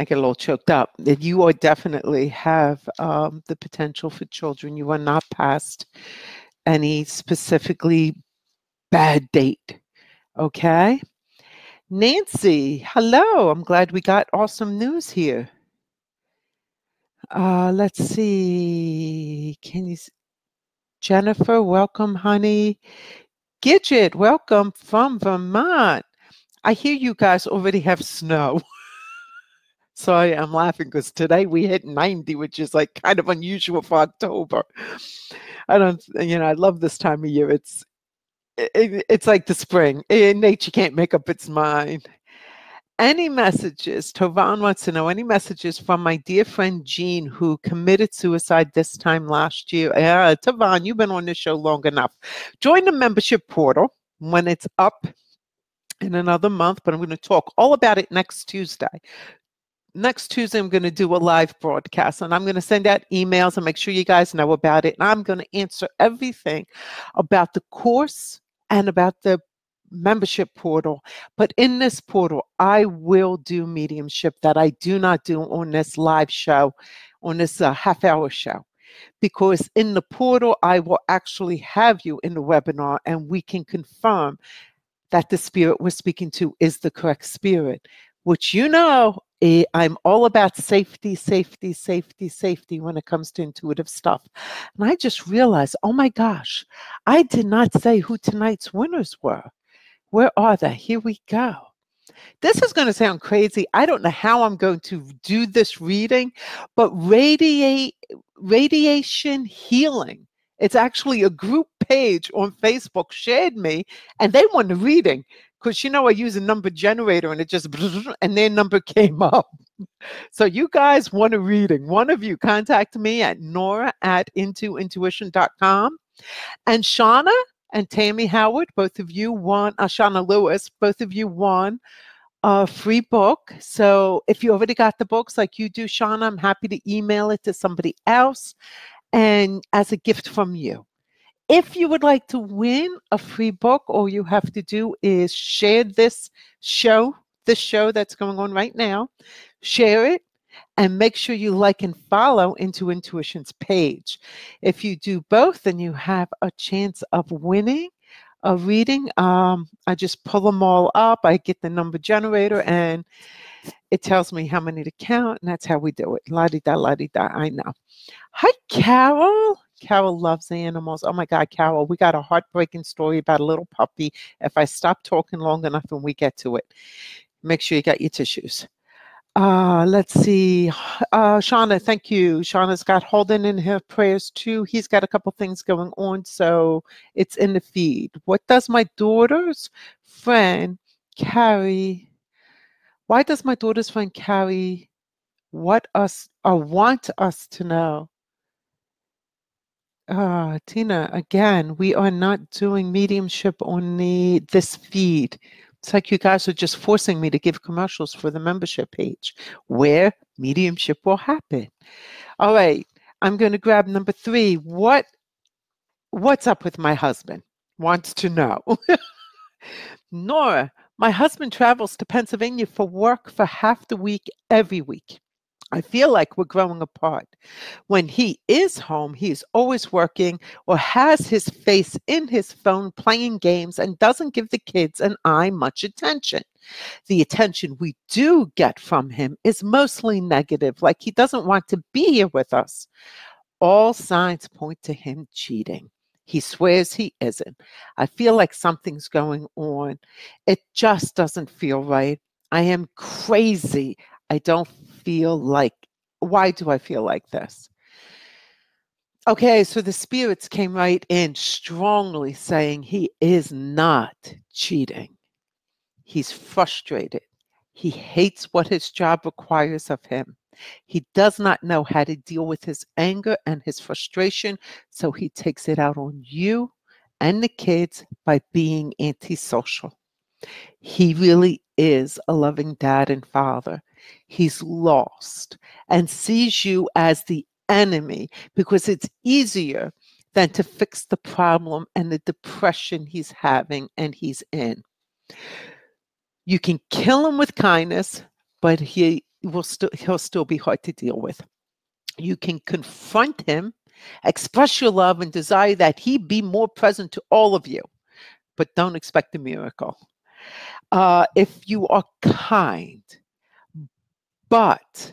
I 0.00 0.04
get 0.04 0.18
a 0.18 0.20
little 0.20 0.34
choked 0.34 0.70
up 0.70 0.90
that 0.98 1.22
you 1.22 1.42
are 1.42 1.52
definitely 1.52 2.28
have 2.28 2.88
um, 2.98 3.42
the 3.48 3.56
potential 3.56 4.10
for 4.10 4.26
children. 4.26 4.76
You 4.76 4.90
are 4.90 4.98
not 4.98 5.24
past 5.30 5.86
any 6.66 7.04
specifically 7.04 8.14
bad 8.90 9.30
date. 9.32 9.80
Okay. 10.38 11.00
Nancy, 11.90 12.84
hello. 12.86 13.48
I'm 13.48 13.62
glad 13.62 13.92
we 13.92 14.00
got 14.00 14.28
awesome 14.32 14.78
news 14.78 15.08
here. 15.08 15.48
Uh, 17.34 17.70
let's 17.72 18.02
see. 18.04 19.56
Can 19.62 19.86
you 19.86 19.96
Jennifer, 21.00 21.62
welcome, 21.62 22.14
honey. 22.14 22.80
Gidget, 23.62 24.14
welcome 24.14 24.72
from 24.72 25.18
Vermont. 25.18 26.04
I 26.64 26.72
hear 26.72 26.94
you 26.94 27.14
guys 27.14 27.46
already 27.46 27.80
have 27.80 28.02
snow. 28.04 28.60
Sorry, 29.94 30.36
I'm 30.36 30.52
laughing 30.52 30.88
because 30.88 31.12
today 31.12 31.46
we 31.46 31.66
hit 31.66 31.84
90, 31.84 32.34
which 32.34 32.58
is 32.58 32.74
like 32.74 33.00
kind 33.02 33.18
of 33.18 33.28
unusual 33.28 33.82
for 33.82 33.98
October. 33.98 34.62
I 35.68 35.78
don't, 35.78 36.02
you 36.20 36.38
know, 36.38 36.46
I 36.46 36.52
love 36.52 36.80
this 36.80 36.98
time 36.98 37.24
of 37.24 37.30
year. 37.30 37.50
It's 37.50 37.84
it, 38.56 39.04
it's 39.08 39.26
like 39.26 39.46
the 39.46 39.54
spring. 39.54 40.02
Nature 40.10 40.72
can't 40.72 40.94
make 40.94 41.14
up 41.14 41.28
its 41.28 41.48
mind 41.48 42.08
any 42.98 43.28
messages, 43.28 44.12
Tovan 44.12 44.60
wants 44.60 44.84
to 44.84 44.92
know 44.92 45.08
any 45.08 45.22
messages 45.22 45.78
from 45.78 46.02
my 46.02 46.16
dear 46.16 46.44
friend 46.44 46.84
Jean, 46.84 47.26
who 47.26 47.58
committed 47.58 48.12
suicide 48.14 48.70
this 48.74 48.96
time 48.96 49.28
last 49.28 49.72
year. 49.72 49.92
Uh, 49.94 50.34
Tovan, 50.34 50.84
you've 50.84 50.96
been 50.96 51.10
on 51.10 51.24
this 51.24 51.38
show 51.38 51.54
long 51.54 51.86
enough. 51.86 52.16
Join 52.60 52.84
the 52.84 52.92
membership 52.92 53.46
portal 53.48 53.94
when 54.18 54.48
it's 54.48 54.66
up 54.78 55.06
in 56.00 56.14
another 56.14 56.50
month, 56.50 56.80
but 56.84 56.92
I'm 56.92 57.00
going 57.00 57.10
to 57.10 57.16
talk 57.16 57.52
all 57.56 57.72
about 57.72 57.98
it 57.98 58.10
next 58.10 58.46
Tuesday. 58.46 59.00
Next 59.94 60.28
Tuesday, 60.28 60.58
I'm 60.58 60.68
going 60.68 60.82
to 60.82 60.90
do 60.90 61.14
a 61.14 61.18
live 61.18 61.54
broadcast 61.60 62.22
and 62.22 62.34
I'm 62.34 62.42
going 62.42 62.54
to 62.54 62.60
send 62.60 62.86
out 62.86 63.02
emails 63.12 63.56
and 63.56 63.64
make 63.64 63.76
sure 63.76 63.94
you 63.94 64.04
guys 64.04 64.34
know 64.34 64.52
about 64.52 64.84
it. 64.84 64.94
And 64.98 65.08
I'm 65.08 65.22
going 65.22 65.40
to 65.40 65.56
answer 65.56 65.88
everything 65.98 66.66
about 67.14 67.54
the 67.54 67.62
course 67.70 68.40
and 68.70 68.88
about 68.88 69.14
the 69.22 69.40
membership 69.90 70.54
portal. 70.54 71.02
But 71.36 71.52
in 71.56 71.78
this 71.78 72.00
portal, 72.00 72.46
I 72.58 72.84
will 72.84 73.36
do 73.38 73.66
mediumship 73.66 74.34
that 74.42 74.56
I 74.56 74.70
do 74.70 74.98
not 74.98 75.24
do 75.24 75.42
on 75.42 75.70
this 75.70 75.98
live 75.98 76.30
show, 76.30 76.74
on 77.22 77.38
this 77.38 77.60
uh, 77.60 77.72
half 77.72 78.04
hour 78.04 78.30
show. 78.30 78.64
Because 79.20 79.68
in 79.74 79.94
the 79.94 80.02
portal, 80.02 80.56
I 80.62 80.80
will 80.80 80.98
actually 81.08 81.58
have 81.58 82.00
you 82.04 82.20
in 82.22 82.34
the 82.34 82.42
webinar 82.42 82.98
and 83.04 83.28
we 83.28 83.42
can 83.42 83.64
confirm 83.64 84.38
that 85.10 85.30
the 85.30 85.38
spirit 85.38 85.80
we're 85.80 85.90
speaking 85.90 86.30
to 86.32 86.54
is 86.60 86.78
the 86.78 86.90
correct 86.90 87.24
spirit, 87.24 87.86
which 88.24 88.52
you 88.54 88.68
know 88.68 89.18
eh, 89.40 89.64
I'm 89.74 89.96
all 90.04 90.24
about 90.24 90.56
safety, 90.56 91.14
safety, 91.14 91.72
safety, 91.72 92.28
safety 92.28 92.80
when 92.80 92.96
it 92.96 93.06
comes 93.06 93.30
to 93.32 93.42
intuitive 93.42 93.88
stuff. 93.88 94.26
And 94.78 94.88
I 94.88 94.96
just 94.96 95.26
realized, 95.26 95.76
oh 95.82 95.92
my 95.92 96.08
gosh, 96.08 96.64
I 97.06 97.22
did 97.22 97.46
not 97.46 97.72
say 97.80 98.00
who 98.00 98.18
tonight's 98.18 98.72
winners 98.72 99.16
were. 99.22 99.44
Where 100.10 100.30
are 100.36 100.56
they? 100.56 100.74
Here 100.74 101.00
we 101.00 101.20
go. 101.28 101.54
This 102.40 102.62
is 102.62 102.72
going 102.72 102.86
to 102.86 102.92
sound 102.92 103.20
crazy. 103.20 103.66
I 103.74 103.84
don't 103.84 104.02
know 104.02 104.10
how 104.10 104.42
I'm 104.42 104.56
going 104.56 104.80
to 104.80 105.02
do 105.22 105.46
this 105.46 105.80
reading, 105.80 106.32
but 106.76 106.90
radiate 106.90 107.94
radiation 108.36 109.44
healing. 109.44 110.26
It's 110.58 110.74
actually 110.74 111.22
a 111.22 111.30
group 111.30 111.68
page 111.80 112.30
on 112.34 112.52
Facebook 112.52 113.12
shared 113.12 113.56
me, 113.56 113.84
and 114.18 114.32
they 114.32 114.44
want 114.52 114.72
a 114.72 114.76
reading 114.76 115.24
because 115.60 115.82
you 115.82 115.90
know 115.90 116.08
I 116.08 116.12
use 116.12 116.36
a 116.36 116.40
number 116.40 116.70
generator 116.70 117.32
and 117.32 117.40
it 117.40 117.48
just 117.48 117.68
and 118.22 118.36
their 118.36 118.50
number 118.50 118.80
came 118.80 119.22
up. 119.22 119.48
So 120.30 120.44
you 120.44 120.68
guys 120.72 121.12
want 121.12 121.34
a 121.34 121.40
reading. 121.40 121.86
One 121.86 122.10
of 122.10 122.22
you 122.22 122.36
contact 122.36 122.96
me 122.96 123.22
at 123.22 123.40
nora 123.40 123.92
at 124.02 124.30
intointuition.com. 124.36 125.96
And 126.66 126.82
Shauna, 126.82 127.32
and 127.72 127.88
Tammy 127.88 128.26
Howard, 128.26 128.68
both 128.76 128.98
of 128.98 129.10
you 129.10 129.32
won, 129.32 129.74
uh, 129.78 129.86
Ashana 129.86 130.26
Lewis, 130.26 130.70
both 130.80 131.00
of 131.00 131.12
you 131.12 131.26
won 131.26 131.80
a 132.42 132.66
free 132.66 133.00
book. 133.00 133.52
So 133.58 134.22
if 134.26 134.42
you 134.44 134.52
already 134.52 134.74
got 134.74 134.98
the 134.98 135.04
books 135.04 135.36
like 135.36 135.58
you 135.58 135.68
do, 135.68 135.84
Shauna, 135.86 136.26
I'm 136.26 136.38
happy 136.38 136.68
to 136.68 136.90
email 136.90 137.30
it 137.30 137.42
to 137.44 137.52
somebody 137.52 137.96
else 138.06 138.54
and 139.12 139.62
as 139.72 139.92
a 139.92 139.96
gift 139.96 140.28
from 140.28 140.54
you. 140.54 140.86
If 141.48 141.76
you 141.76 141.88
would 141.88 142.02
like 142.02 142.26
to 142.28 142.38
win 142.38 142.94
a 143.10 143.18
free 143.18 143.50
book, 143.50 143.82
all 143.88 144.08
you 144.08 144.22
have 144.24 144.52
to 144.52 144.62
do 144.62 144.94
is 145.02 145.32
share 145.32 145.82
this 145.82 146.30
show, 146.60 147.16
this 147.46 147.58
show 147.58 147.90
that's 147.90 148.14
going 148.14 148.38
on 148.38 148.52
right 148.52 148.74
now, 148.74 149.08
share 149.62 150.06
it, 150.06 150.22
and 150.76 150.98
make 150.98 151.16
sure 151.16 151.34
you 151.34 151.52
like 151.52 151.82
and 151.82 151.96
follow 152.08 152.54
Into 152.54 152.90
Intuition's 152.90 153.52
page. 153.52 154.20
If 154.62 154.84
you 154.84 154.96
do 154.96 155.20
both, 155.28 155.62
then 155.62 155.78
you 155.78 155.92
have 155.92 156.28
a 156.42 156.50
chance 156.52 157.02
of 157.12 157.30
winning 157.30 157.90
a 158.44 158.56
reading. 158.56 159.08
Um, 159.16 159.68
I 159.86 159.94
just 159.94 160.24
pull 160.24 160.40
them 160.40 160.62
all 160.62 160.90
up. 160.94 161.20
I 161.24 161.38
get 161.38 161.60
the 161.60 161.70
number 161.70 161.98
generator 161.98 162.62
and 162.62 163.04
it 163.90 164.02
tells 164.02 164.32
me 164.32 164.46
how 164.46 164.60
many 164.60 164.84
to 164.84 164.90
count, 164.98 165.38
and 165.40 165.50
that's 165.50 165.64
how 165.64 165.78
we 165.78 165.92
do 165.92 166.14
it. 166.16 166.22
La 166.28 166.46
di 166.46 166.60
da, 166.60 166.74
la 166.74 166.94
di 166.94 167.08
da. 167.12 167.28
I 167.28 167.48
know. 167.48 167.72
Hi, 168.32 168.50
Carol. 168.68 169.58
Carol 169.80 170.18
loves 170.20 170.50
animals. 170.50 171.04
Oh 171.04 171.12
my 171.12 171.24
God, 171.24 171.48
Carol, 171.50 171.86
we 171.86 171.96
got 171.96 172.14
a 172.14 172.20
heartbreaking 172.20 172.84
story 172.84 173.18
about 173.18 173.40
a 173.40 173.44
little 173.44 173.66
puppy. 173.66 174.12
If 174.40 174.56
I 174.56 174.64
stop 174.64 175.02
talking 175.02 175.38
long 175.38 175.64
enough 175.64 175.84
and 175.90 176.02
we 176.02 176.14
get 176.14 176.36
to 176.38 176.56
it, 176.56 176.66
make 177.42 177.60
sure 177.60 177.76
you 177.76 177.82
got 177.82 178.00
your 178.00 178.10
tissues. 178.10 178.66
Uh, 179.38 179.84
let's 179.86 180.14
see. 180.14 180.68
Uh, 181.12 181.38
Shauna, 181.38 181.80
thank 181.80 182.10
you. 182.10 182.38
Shauna's 182.40 182.82
got 182.82 183.04
Holden 183.04 183.44
in 183.44 183.56
her 183.58 183.78
prayers 183.78 184.30
too. 184.30 184.64
He's 184.64 184.88
got 184.88 185.04
a 185.04 185.06
couple 185.06 185.32
things 185.38 185.62
going 185.62 185.92
on, 185.96 186.24
so 186.24 186.82
it's 187.14 187.36
in 187.36 187.52
the 187.52 187.60
feed. 187.60 188.10
What 188.24 188.44
does 188.48 188.68
my 188.68 188.84
daughter's 188.96 189.70
friend 190.02 190.76
carry? 191.16 192.10
Why 193.06 193.22
does 193.22 193.44
my 193.44 193.54
daughter's 193.54 193.88
friend 193.88 194.12
carry 194.12 194.88
what 195.50 195.86
us 195.94 196.28
or 196.44 196.56
want 196.56 197.10
us 197.18 197.46
to 197.48 197.64
know. 197.64 198.08
Uh, 200.08 200.58
Tina, 200.66 201.10
again, 201.12 201.76
we 201.76 201.94
are 201.94 202.10
not 202.10 202.50
doing 202.50 202.90
mediumship 202.90 203.56
on 203.60 203.96
the 203.98 204.42
this 204.50 204.76
feed. 204.76 205.38
It's 205.82 205.94
like 205.94 206.10
you 206.10 206.18
guys 206.18 206.48
are 206.48 206.52
just 206.52 206.76
forcing 206.76 207.20
me 207.20 207.30
to 207.30 207.38
give 207.38 207.62
commercials 207.62 208.12
for 208.12 208.30
the 208.30 208.40
membership 208.40 208.90
page 208.90 209.34
where 209.68 210.12
mediumship 210.36 210.98
will 211.04 211.16
happen. 211.16 211.68
All 212.38 212.54
right, 212.54 212.86
I'm 213.22 213.36
going 213.36 213.52
to 213.52 213.58
grab 213.58 213.86
number 213.86 214.12
three. 214.12 214.54
What 214.54 215.06
what's 216.10 216.46
up 216.46 216.64
with 216.64 216.78
my 216.78 216.94
husband? 216.94 217.42
Wants 217.78 218.12
to 218.14 218.28
know. 218.28 218.60
Nora, 220.12 220.72
my 220.98 221.10
husband 221.10 221.52
travels 221.52 221.96
to 221.96 222.06
Pennsylvania 222.06 222.66
for 222.66 222.88
work 222.88 223.30
for 223.30 223.44
half 223.44 223.86
the 223.88 223.96
week 223.96 224.26
every 224.50 224.80
week. 224.80 225.20
I 225.70 225.82
feel 225.82 226.10
like 226.10 226.38
we're 226.38 226.44
growing 226.44 226.80
apart. 226.80 227.26
When 227.88 228.08
he 228.08 228.40
is 228.48 228.78
home, 228.78 229.12
he 229.12 229.30
is 229.30 229.44
always 229.52 229.92
working 229.92 230.40
or 230.66 230.78
has 230.78 231.26
his 231.26 231.48
face 231.48 231.98
in 232.06 232.26
his 232.26 232.52
phone 232.52 232.90
playing 232.92 233.38
games 233.38 233.78
and 233.78 233.98
doesn't 233.98 234.34
give 234.34 234.48
the 234.48 234.58
kids 234.58 235.00
and 235.00 235.16
I 235.24 235.50
much 235.50 235.84
attention. 235.84 236.42
The 237.06 237.20
attention 237.20 237.76
we 237.78 237.96
do 238.08 238.50
get 238.54 238.80
from 238.80 239.10
him 239.10 239.36
is 239.44 239.62
mostly 239.62 240.20
negative, 240.20 240.80
like 240.80 240.96
he 241.00 241.10
doesn't 241.10 241.46
want 241.46 241.68
to 241.68 241.82
be 241.92 242.12
here 242.12 242.28
with 242.28 242.54
us. 242.54 242.88
All 243.60 243.92
signs 243.92 244.48
point 244.48 244.78
to 244.84 244.92
him 244.92 245.26
cheating. 245.32 245.90
He 246.24 246.40
swears 246.40 246.92
he 246.92 247.14
isn't. 247.20 247.56
I 247.96 248.06
feel 248.06 248.34
like 248.36 248.52
something's 248.52 249.08
going 249.08 249.46
on. 249.56 249.98
It 250.46 250.60
just 250.74 251.14
doesn't 251.14 251.50
feel 251.50 251.82
right. 251.82 252.20
I 252.52 252.62
am 252.62 252.88
crazy. 252.96 253.96
I 254.30 254.38
don't 254.38 254.68
feel 254.98 255.38
like, 255.38 255.74
why 256.20 256.50
do 256.50 256.70
I 256.70 256.78
feel 256.78 257.02
like 257.02 257.28
this? 257.30 257.68
Okay, 259.26 259.62
so 259.62 259.82
the 259.82 259.92
spirits 259.92 260.48
came 260.48 260.74
right 260.74 261.04
in 261.08 261.34
strongly 261.34 262.32
saying 262.32 262.82
he 262.82 263.10
is 263.20 263.52
not 263.52 264.16
cheating. 264.52 265.16
He's 266.04 266.32
frustrated. 266.32 267.22
He 267.72 267.90
hates 267.90 268.48
what 268.52 268.66
his 268.66 268.90
job 268.90 269.20
requires 269.24 269.90
of 269.90 270.04
him. 270.04 270.36
He 270.86 271.06
does 271.14 271.38
not 271.38 271.62
know 271.62 271.84
how 271.84 272.04
to 272.04 272.16
deal 272.16 272.46
with 272.46 272.64
his 272.64 272.84
anger 272.96 273.36
and 273.46 273.62
his 273.64 273.78
frustration, 273.78 274.58
so 274.90 275.12
he 275.12 275.28
takes 275.28 275.68
it 275.68 275.78
out 275.78 275.96
on 275.96 276.22
you 276.24 276.72
and 277.20 277.42
the 277.42 277.48
kids 277.48 278.04
by 278.24 278.40
being 278.52 278.94
antisocial. 278.98 279.92
He 280.80 281.14
really 281.14 281.62
is 281.76 282.18
a 282.28 282.32
loving 282.32 282.74
dad 282.74 283.10
and 283.10 283.26
father. 283.26 283.82
He's 284.26 284.62
lost 284.62 285.58
and 285.88 286.08
sees 286.08 286.64
you 286.64 286.88
as 286.96 287.24
the 287.24 287.46
enemy 287.68 288.28
because 288.54 288.88
it's 288.88 289.08
easier 289.24 289.92
than 290.34 290.50
to 290.50 290.62
fix 290.62 291.06
the 291.06 291.16
problem 291.16 291.86
and 291.94 292.10
the 292.10 292.20
depression 292.20 293.06
he's 293.06 293.32
having 293.32 293.88
and 293.96 294.14
he's 294.14 294.42
in. 294.52 294.82
You 296.46 296.58
can 296.58 296.80
kill 296.90 297.26
him 297.26 297.38
with 297.38 297.54
kindness, 297.54 298.22
but 298.62 298.80
he 298.80 299.24
will 299.42 299.62
still 299.62 299.90
he'll 299.92 300.18
still 300.18 300.44
be 300.44 300.56
hard 300.56 300.82
to 300.84 300.92
deal 300.92 301.20
with. 301.20 301.40
You 302.18 302.36
can 302.36 302.60
confront 302.66 303.42
him, 303.42 303.74
express 304.24 304.80
your 304.80 304.90
love 304.90 305.20
and 305.20 305.32
desire 305.32 305.74
that 305.76 305.98
he 305.98 306.18
be 306.18 306.42
more 306.42 306.68
present 306.68 307.12
to 307.12 307.22
all 307.30 307.54
of 307.54 307.66
you, 307.66 307.82
but 308.56 308.74
don't 308.74 308.96
expect 308.96 309.34
a 309.34 309.38
miracle. 309.38 309.96
Uh, 310.90 311.26
if 311.36 311.68
you 311.68 311.86
are 311.88 312.04
kind, 312.22 313.02
but 314.48 315.12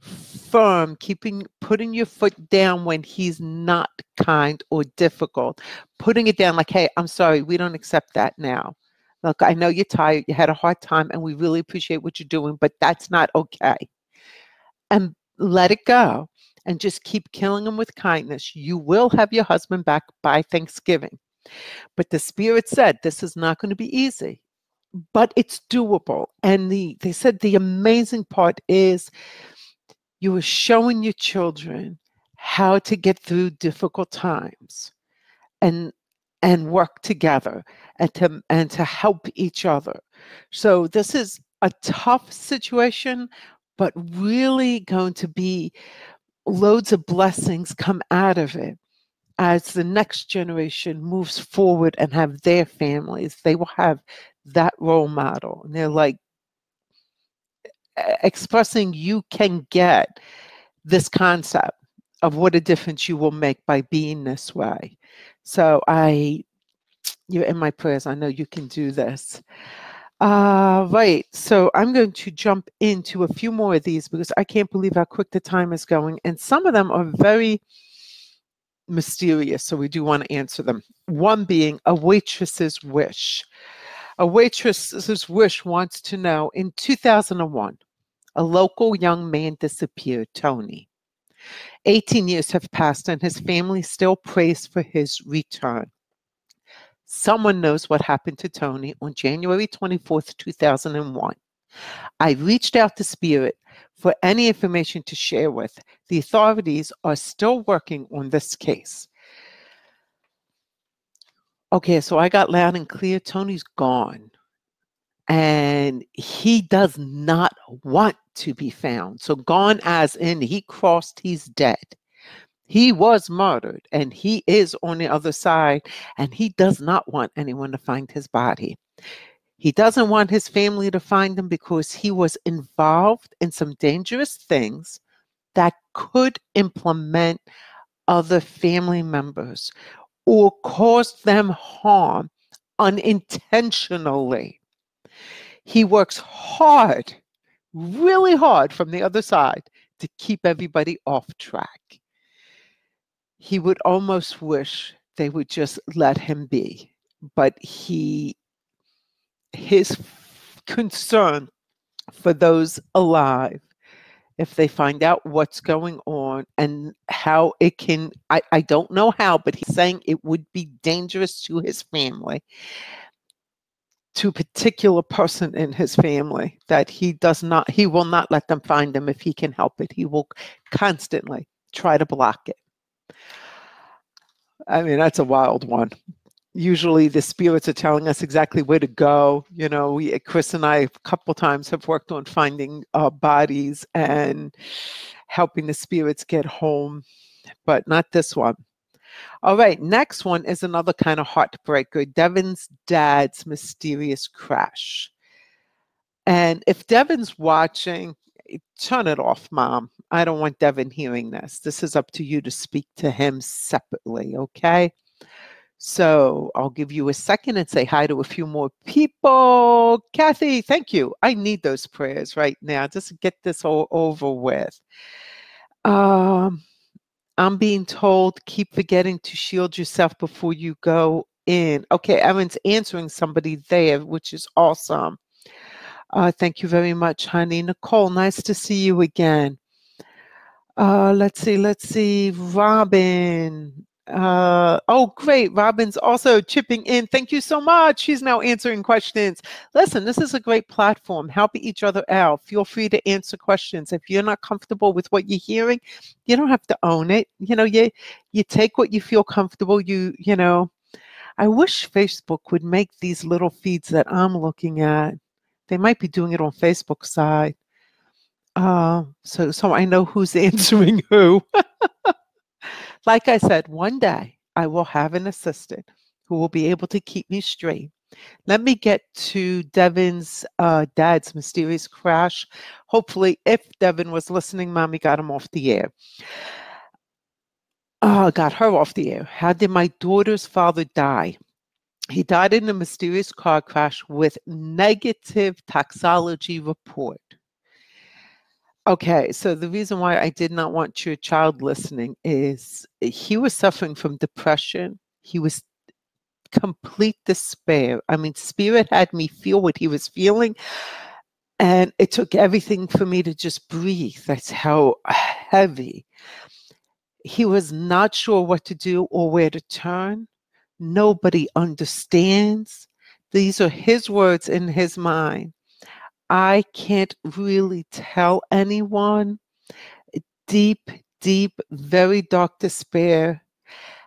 firm, 0.00 0.96
keeping 1.00 1.44
putting 1.60 1.92
your 1.92 2.06
foot 2.06 2.48
down 2.50 2.84
when 2.84 3.02
he's 3.02 3.40
not 3.40 3.90
kind 4.16 4.62
or 4.70 4.84
difficult, 4.96 5.60
putting 5.98 6.28
it 6.28 6.36
down 6.36 6.56
like, 6.56 6.70
hey, 6.70 6.88
I'm 6.96 7.06
sorry, 7.06 7.42
we 7.42 7.56
don't 7.56 7.74
accept 7.74 8.14
that 8.14 8.34
now. 8.38 8.74
Look, 9.22 9.42
I 9.42 9.54
know 9.54 9.68
you're 9.68 9.84
tired, 9.84 10.24
you 10.28 10.34
had 10.34 10.50
a 10.50 10.54
hard 10.54 10.80
time, 10.80 11.10
and 11.12 11.20
we 11.20 11.34
really 11.34 11.60
appreciate 11.60 12.02
what 12.02 12.20
you're 12.20 12.28
doing, 12.28 12.56
but 12.60 12.72
that's 12.80 13.10
not 13.10 13.30
okay. 13.34 13.76
And 14.90 15.14
let 15.38 15.70
it 15.70 15.84
go 15.86 16.28
and 16.66 16.80
just 16.80 17.04
keep 17.04 17.30
killing 17.32 17.66
him 17.66 17.76
with 17.76 17.94
kindness. 17.94 18.54
You 18.54 18.78
will 18.78 19.10
have 19.10 19.32
your 19.32 19.44
husband 19.44 19.84
back 19.84 20.04
by 20.22 20.42
Thanksgiving. 20.42 21.18
But 21.96 22.10
the 22.10 22.18
spirit 22.18 22.68
said 22.68 22.98
this 23.02 23.22
is 23.22 23.36
not 23.36 23.58
going 23.58 23.70
to 23.70 23.76
be 23.76 23.96
easy, 23.96 24.40
but 25.12 25.32
it's 25.36 25.60
doable. 25.70 26.26
And 26.42 26.70
the 26.70 26.96
they 27.00 27.12
said 27.12 27.40
the 27.40 27.54
amazing 27.54 28.24
part 28.24 28.60
is 28.68 29.10
you 30.20 30.34
are 30.36 30.42
showing 30.42 31.02
your 31.02 31.12
children 31.14 31.98
how 32.36 32.78
to 32.80 32.96
get 32.96 33.18
through 33.18 33.50
difficult 33.50 34.10
times 34.10 34.92
and 35.60 35.92
and 36.42 36.70
work 36.70 37.02
together 37.02 37.64
and 37.98 38.12
to 38.14 38.40
and 38.50 38.70
to 38.70 38.84
help 38.84 39.26
each 39.34 39.64
other. 39.64 40.00
So 40.52 40.86
this 40.86 41.14
is 41.14 41.40
a 41.62 41.70
tough 41.82 42.32
situation, 42.32 43.28
but 43.78 43.92
really 43.96 44.80
going 44.80 45.14
to 45.14 45.28
be 45.28 45.72
loads 46.46 46.92
of 46.92 47.06
blessings 47.06 47.74
come 47.74 48.02
out 48.10 48.38
of 48.38 48.54
it 48.54 48.78
as 49.38 49.72
the 49.72 49.84
next 49.84 50.26
generation 50.26 51.02
moves 51.02 51.38
forward 51.38 51.94
and 51.98 52.12
have 52.12 52.40
their 52.42 52.64
families. 52.64 53.36
They 53.44 53.54
will 53.54 53.70
have 53.76 54.02
that 54.46 54.74
role 54.78 55.08
model. 55.08 55.62
And 55.64 55.74
they're 55.74 55.88
like 55.88 56.16
expressing 58.22 58.92
you 58.92 59.22
can 59.30 59.66
get 59.70 60.20
this 60.84 61.08
concept 61.08 61.72
of 62.22 62.36
what 62.36 62.54
a 62.54 62.60
difference 62.60 63.08
you 63.08 63.16
will 63.16 63.30
make 63.30 63.64
by 63.66 63.82
being 63.82 64.24
this 64.24 64.54
way. 64.54 64.96
So 65.42 65.80
I, 65.86 66.44
you're 67.28 67.44
in 67.44 67.56
my 67.56 67.70
prayers. 67.70 68.06
I 68.06 68.14
know 68.14 68.26
you 68.26 68.46
can 68.46 68.68
do 68.68 68.90
this. 68.90 69.42
Uh, 70.20 70.86
right. 70.90 71.26
So 71.32 71.70
I'm 71.74 71.92
going 71.92 72.12
to 72.12 72.30
jump 72.30 72.70
into 72.80 73.24
a 73.24 73.28
few 73.28 73.52
more 73.52 73.74
of 73.74 73.82
these 73.82 74.08
because 74.08 74.32
I 74.36 74.44
can't 74.44 74.70
believe 74.70 74.94
how 74.94 75.04
quick 75.04 75.30
the 75.30 75.40
time 75.40 75.72
is 75.72 75.84
going. 75.84 76.18
And 76.24 76.40
some 76.40 76.64
of 76.64 76.72
them 76.72 76.90
are 76.90 77.04
very 77.04 77.60
mysterious. 78.88 79.64
So 79.64 79.76
we 79.76 79.88
do 79.88 80.04
want 80.04 80.24
to 80.24 80.32
answer 80.32 80.62
them. 80.62 80.82
One 81.06 81.44
being 81.44 81.80
a 81.84 81.94
waitress's 81.94 82.82
wish. 82.82 83.44
A 84.18 84.26
waitress's 84.26 85.28
wish 85.28 85.64
wants 85.64 86.00
to 86.02 86.16
know 86.16 86.50
in 86.54 86.72
2001, 86.76 87.78
a 88.34 88.42
local 88.42 88.96
young 88.96 89.30
man 89.30 89.58
disappeared, 89.60 90.28
Tony. 90.32 90.88
18 91.84 92.26
years 92.26 92.50
have 92.50 92.70
passed 92.72 93.08
and 93.08 93.20
his 93.20 93.38
family 93.38 93.82
still 93.82 94.16
prays 94.16 94.66
for 94.66 94.80
his 94.80 95.20
return. 95.26 95.90
Someone 97.04 97.60
knows 97.60 97.90
what 97.90 98.00
happened 98.00 98.38
to 98.38 98.48
Tony 98.48 98.94
on 99.02 99.12
January 99.14 99.66
24th, 99.66 100.36
2001. 100.38 101.34
I 102.18 102.32
reached 102.32 102.74
out 102.74 102.96
to 102.96 103.04
Spirit 103.04 103.56
for 103.94 104.14
any 104.22 104.48
information 104.48 105.02
to 105.04 105.14
share 105.14 105.50
with. 105.50 105.78
The 106.08 106.18
authorities 106.18 106.90
are 107.04 107.16
still 107.16 107.60
working 107.62 108.06
on 108.10 108.30
this 108.30 108.56
case. 108.56 109.08
Okay, 111.72 112.00
so 112.00 112.18
I 112.18 112.28
got 112.28 112.50
loud 112.50 112.76
and 112.76 112.88
clear. 112.88 113.18
Tony's 113.18 113.62
gone. 113.62 114.30
And 115.28 116.04
he 116.12 116.62
does 116.62 116.96
not 116.98 117.52
want 117.82 118.16
to 118.36 118.54
be 118.54 118.70
found. 118.70 119.20
So, 119.20 119.34
gone 119.34 119.80
as 119.82 120.14
in 120.16 120.40
he 120.40 120.60
crossed, 120.62 121.18
he's 121.20 121.46
dead. 121.46 121.96
He 122.66 122.92
was 122.92 123.30
murdered 123.30 123.86
and 123.92 124.12
he 124.12 124.42
is 124.46 124.76
on 124.82 124.98
the 124.98 125.08
other 125.08 125.32
side, 125.32 125.82
and 126.18 126.32
he 126.34 126.50
does 126.50 126.80
not 126.80 127.12
want 127.12 127.32
anyone 127.36 127.72
to 127.72 127.78
find 127.78 128.10
his 128.10 128.26
body. 128.28 128.76
He 129.58 129.72
doesn't 129.72 130.08
want 130.08 130.30
his 130.30 130.48
family 130.48 130.90
to 130.90 131.00
find 131.00 131.38
him 131.38 131.48
because 131.48 131.92
he 131.92 132.10
was 132.10 132.36
involved 132.44 133.34
in 133.40 133.50
some 133.50 133.74
dangerous 133.74 134.36
things 134.36 135.00
that 135.54 135.74
could 135.94 136.38
implement 136.54 137.40
other 138.08 138.40
family 138.40 139.02
members 139.02 139.72
or 140.26 140.52
cause 140.62 141.22
them 141.22 141.48
harm 141.50 142.30
unintentionally. 142.78 144.60
He 145.64 145.84
works 145.84 146.18
hard, 146.18 147.14
really 147.72 148.36
hard 148.36 148.72
from 148.72 148.90
the 148.90 149.02
other 149.02 149.22
side 149.22 149.62
to 150.00 150.08
keep 150.18 150.40
everybody 150.44 150.98
off 151.06 151.26
track 151.38 152.00
he 153.46 153.58
would 153.58 153.78
almost 153.84 154.42
wish 154.42 154.94
they 155.16 155.28
would 155.28 155.48
just 155.48 155.78
let 155.94 156.18
him 156.18 156.46
be. 156.46 156.92
But 157.34 157.54
he, 157.60 158.36
his 159.52 159.96
concern 160.66 161.48
for 162.12 162.32
those 162.32 162.80
alive, 162.94 163.60
if 164.38 164.54
they 164.54 164.68
find 164.68 165.02
out 165.02 165.24
what's 165.26 165.60
going 165.60 166.00
on 166.06 166.44
and 166.58 166.94
how 167.08 167.52
it 167.60 167.78
can, 167.78 168.10
I, 168.30 168.40
I 168.52 168.60
don't 168.60 168.90
know 168.90 169.10
how, 169.12 169.38
but 169.38 169.54
he's 169.54 169.74
saying 169.74 170.02
it 170.06 170.22
would 170.24 170.44
be 170.52 170.66
dangerous 170.82 171.42
to 171.44 171.58
his 171.60 171.82
family. 171.82 172.42
to 174.14 174.28
a 174.28 174.32
particular 174.32 175.02
person 175.02 175.54
in 175.56 175.72
his 175.72 175.94
family 175.94 176.58
that 176.68 176.88
he 176.88 177.12
does 177.12 177.42
not 177.42 177.70
he 177.70 177.86
will 177.86 178.04
not 178.04 178.30
let 178.30 178.48
them 178.48 178.60
find 178.60 178.96
him. 178.96 179.08
If 179.08 179.20
he 179.20 179.32
can 179.34 179.52
help 179.52 179.80
it 179.80 179.92
he 179.92 180.06
will 180.06 180.28
constantly 180.70 181.46
try 181.72 181.98
to 181.98 182.06
block 182.06 182.48
it. 182.48 182.56
I 184.68 184.82
mean 184.82 184.98
that's 184.98 185.18
a 185.18 185.24
wild 185.24 185.64
one 185.68 185.90
usually 186.56 187.08
the 187.08 187.22
spirits 187.22 187.68
are 187.68 187.72
telling 187.72 188.08
us 188.08 188.22
exactly 188.22 188.62
where 188.62 188.78
to 188.78 188.86
go 188.86 189.44
you 189.52 189.68
know 189.68 189.92
we, 189.92 190.18
chris 190.20 190.54
and 190.54 190.64
i 190.64 190.76
a 190.78 190.88
couple 191.04 191.34
times 191.34 191.68
have 191.68 191.86
worked 191.86 192.10
on 192.10 192.24
finding 192.24 192.82
bodies 193.20 193.84
and 193.94 194.54
helping 195.28 195.66
the 195.66 195.74
spirits 195.74 196.24
get 196.24 196.44
home 196.44 197.02
but 197.64 197.86
not 197.86 198.06
this 198.12 198.34
one 198.34 198.56
all 199.42 199.56
right, 199.56 199.80
next 199.80 200.24
one 200.24 200.44
is 200.44 200.62
another 200.62 200.92
kind 200.92 201.20
of 201.20 201.26
heartbreaker 201.26 202.12
Devin's 202.12 202.68
dad's 202.86 203.46
mysterious 203.46 204.26
crash. 204.26 205.10
And 206.26 206.62
if 206.66 206.86
Devin's 206.86 207.38
watching, 207.38 208.16
turn 208.80 209.06
it 209.06 209.18
off, 209.18 209.48
mom. 209.50 209.90
I 210.10 210.24
don't 210.24 210.40
want 210.40 210.58
Devin 210.58 210.90
hearing 210.90 211.30
this. 211.30 211.60
This 211.60 211.82
is 211.82 211.96
up 211.96 212.10
to 212.12 212.24
you 212.24 212.40
to 212.42 212.50
speak 212.50 212.86
to 212.96 213.10
him 213.10 213.40
separately, 213.40 214.36
okay? 214.36 214.92
So 215.78 216.50
I'll 216.54 216.70
give 216.70 216.90
you 216.90 217.08
a 217.08 217.14
second 217.14 217.58
and 217.58 217.68
say 217.68 217.84
hi 217.84 218.06
to 218.06 218.20
a 218.20 218.24
few 218.24 218.46
more 218.46 218.70
people. 218.86 220.02
Kathy, 220.12 220.62
thank 220.62 220.92
you. 220.92 221.14
I 221.22 221.34
need 221.34 221.62
those 221.62 221.86
prayers 221.86 222.36
right 222.36 222.56
now. 222.62 222.86
Just 222.86 223.18
get 223.20 223.34
this 223.42 223.64
all 223.64 223.86
over 223.90 224.32
with. 224.32 224.80
Um, 225.84 226.62
I'm 227.38 227.58
being 227.58 227.84
told 227.84 228.44
keep 228.46 228.74
forgetting 228.74 229.18
to 229.20 229.36
shield 229.36 229.76
yourself 229.76 230.16
before 230.18 230.52
you 230.52 230.76
go 230.80 231.26
in. 231.46 231.84
Okay, 231.92 232.20
Evan's 232.20 232.58
answering 232.64 233.08
somebody 233.08 233.56
there, 233.68 234.04
which 234.04 234.32
is 234.32 234.48
awesome. 234.56 235.18
Uh, 236.12 236.32
thank 236.32 236.62
you 236.62 236.68
very 236.68 236.94
much, 236.94 237.26
honey. 237.26 237.62
Nicole, 237.62 238.10
nice 238.10 238.42
to 238.42 238.54
see 238.54 238.84
you 238.84 239.02
again. 239.02 239.58
Uh, 240.76 241.12
let's 241.12 241.40
see, 241.40 241.56
let's 241.56 241.88
see. 241.88 242.32
Robin, 242.34 243.86
uh, 244.08 244.78
oh, 244.86 245.12
great. 245.16 245.52
Robin's 245.52 245.96
also 245.96 246.40
chipping 246.40 246.84
in. 246.86 247.08
Thank 247.08 247.32
you 247.32 247.40
so 247.40 247.60
much. 247.60 248.00
She's 248.00 248.22
now 248.22 248.40
answering 248.40 248.82
questions. 248.82 249.42
Listen, 249.74 250.04
this 250.04 250.18
is 250.18 250.32
a 250.32 250.40
great 250.40 250.68
platform. 250.68 251.28
Help 251.28 251.50
each 251.54 251.82
other 251.82 252.04
out. 252.08 252.42
Feel 252.44 252.64
free 252.64 252.88
to 252.88 253.08
answer 253.08 253.36
questions. 253.36 253.92
If 253.92 254.08
you're 254.08 254.22
not 254.22 254.42
comfortable 254.42 254.92
with 254.92 255.10
what 255.10 255.28
you're 255.28 255.40
hearing, 255.40 255.80
you 256.26 256.36
don't 256.36 256.48
have 256.48 256.66
to 256.68 256.78
own 256.84 257.10
it. 257.10 257.28
You 257.40 257.56
know, 257.56 257.64
you 257.64 257.90
you 258.32 258.44
take 258.44 258.78
what 258.78 258.92
you 258.92 259.00
feel 259.00 259.24
comfortable. 259.24 259.80
You, 259.80 260.14
you 260.18 260.36
know, 260.36 260.70
I 261.38 261.48
wish 261.48 261.90
Facebook 261.90 262.52
would 262.52 262.64
make 262.64 262.90
these 263.00 263.24
little 263.24 263.50
feeds 263.50 263.88
that 263.88 264.10
I'm 264.12 264.36
looking 264.36 264.82
at. 264.82 265.14
They 265.68 265.78
might 265.78 265.98
be 265.98 266.08
doing 266.08 266.32
it 266.32 266.40
on 266.40 266.52
Facebook 266.52 267.04
side. 267.04 267.56
Uh, 268.54 269.04
so 269.24 269.50
so 269.50 269.74
I 269.74 269.84
know 269.84 270.04
who's 270.04 270.36
answering 270.36 271.02
who. 271.10 271.42
Like 273.06 273.28
I 273.28 273.38
said, 273.38 273.68
one 273.68 274.00
day 274.00 274.36
I 274.56 274.66
will 274.66 274.84
have 274.84 275.14
an 275.14 275.28
assistant 275.28 275.88
who 276.24 276.36
will 276.36 276.48
be 276.48 276.66
able 276.66 276.88
to 276.88 277.00
keep 277.00 277.30
me 277.30 277.40
straight. 277.40 277.90
Let 278.46 278.60
me 278.62 278.74
get 278.74 279.02
to 279.14 279.62
Devin's 279.64 280.44
uh, 280.58 280.86
dad's 280.96 281.34
mysterious 281.34 281.86
crash. 281.86 282.46
Hopefully, 282.86 283.38
if 283.44 283.68
Devin 283.78 284.10
was 284.10 284.30
listening, 284.30 284.72
mommy 284.72 284.98
got 284.98 285.20
him 285.20 285.30
off 285.30 285.50
the 285.52 285.72
air. 285.72 285.92
Oh, 288.02 288.30
got 288.30 288.52
her 288.54 288.70
off 288.70 288.94
the 288.94 289.12
air. 289.12 289.24
How 289.24 289.52
did 289.52 289.70
my 289.70 289.88
daughter's 290.00 290.46
father 290.46 290.84
die? 290.84 291.38
He 292.08 292.22
died 292.22 292.54
in 292.54 292.68
a 292.68 292.74
mysterious 292.74 293.32
car 293.32 293.60
crash 293.60 294.02
with 294.08 294.38
negative 294.46 295.56
toxology 295.66 296.60
report. 296.60 297.20
Okay, 298.86 299.32
so 299.32 299.54
the 299.56 299.68
reason 299.68 299.98
why 299.98 300.18
I 300.20 300.30
did 300.30 300.52
not 300.52 300.72
want 300.72 301.04
your 301.04 301.16
child 301.16 301.60
listening 301.60 302.14
is 302.24 302.86
eh, 303.02 303.08
he 303.08 303.36
was 303.36 303.52
suffering 303.52 303.94
from 303.96 304.16
depression. 304.18 304.98
He 305.22 305.38
was 305.40 305.62
complete 306.52 307.16
despair. 307.26 308.02
I 308.08 308.16
mean, 308.16 308.34
spirit 308.34 308.88
had 308.90 309.12
me 309.12 309.28
feel 309.28 309.62
what 309.62 309.78
he 309.78 309.88
was 309.88 310.08
feeling, 310.08 310.56
and 311.58 311.92
it 311.98 312.10
took 312.12 312.34
everything 312.34 312.86
for 312.86 313.06
me 313.06 313.22
to 313.22 313.34
just 313.34 313.68
breathe. 313.68 314.18
That's 314.26 314.50
how 314.50 314.96
heavy. 315.06 316.06
He 317.24 317.44
was 317.44 317.72
not 317.72 318.14
sure 318.14 318.40
what 318.42 318.64
to 318.64 318.74
do 318.74 319.04
or 319.10 319.30
where 319.30 319.50
to 319.50 319.60
turn. 319.60 320.28
Nobody 320.80 321.48
understands. 321.56 322.88
These 323.32 323.60
are 323.60 323.68
his 323.68 324.08
words 324.08 324.48
in 324.48 324.68
his 324.68 324.96
mind. 324.96 325.52
I 326.30 326.64
can't 326.74 327.14
really 327.36 327.86
tell 327.90 328.42
anyone. 328.50 329.38
Deep, 330.46 330.90
deep, 331.20 331.60
very 331.70 332.22
dark 332.22 332.58
despair. 332.58 333.42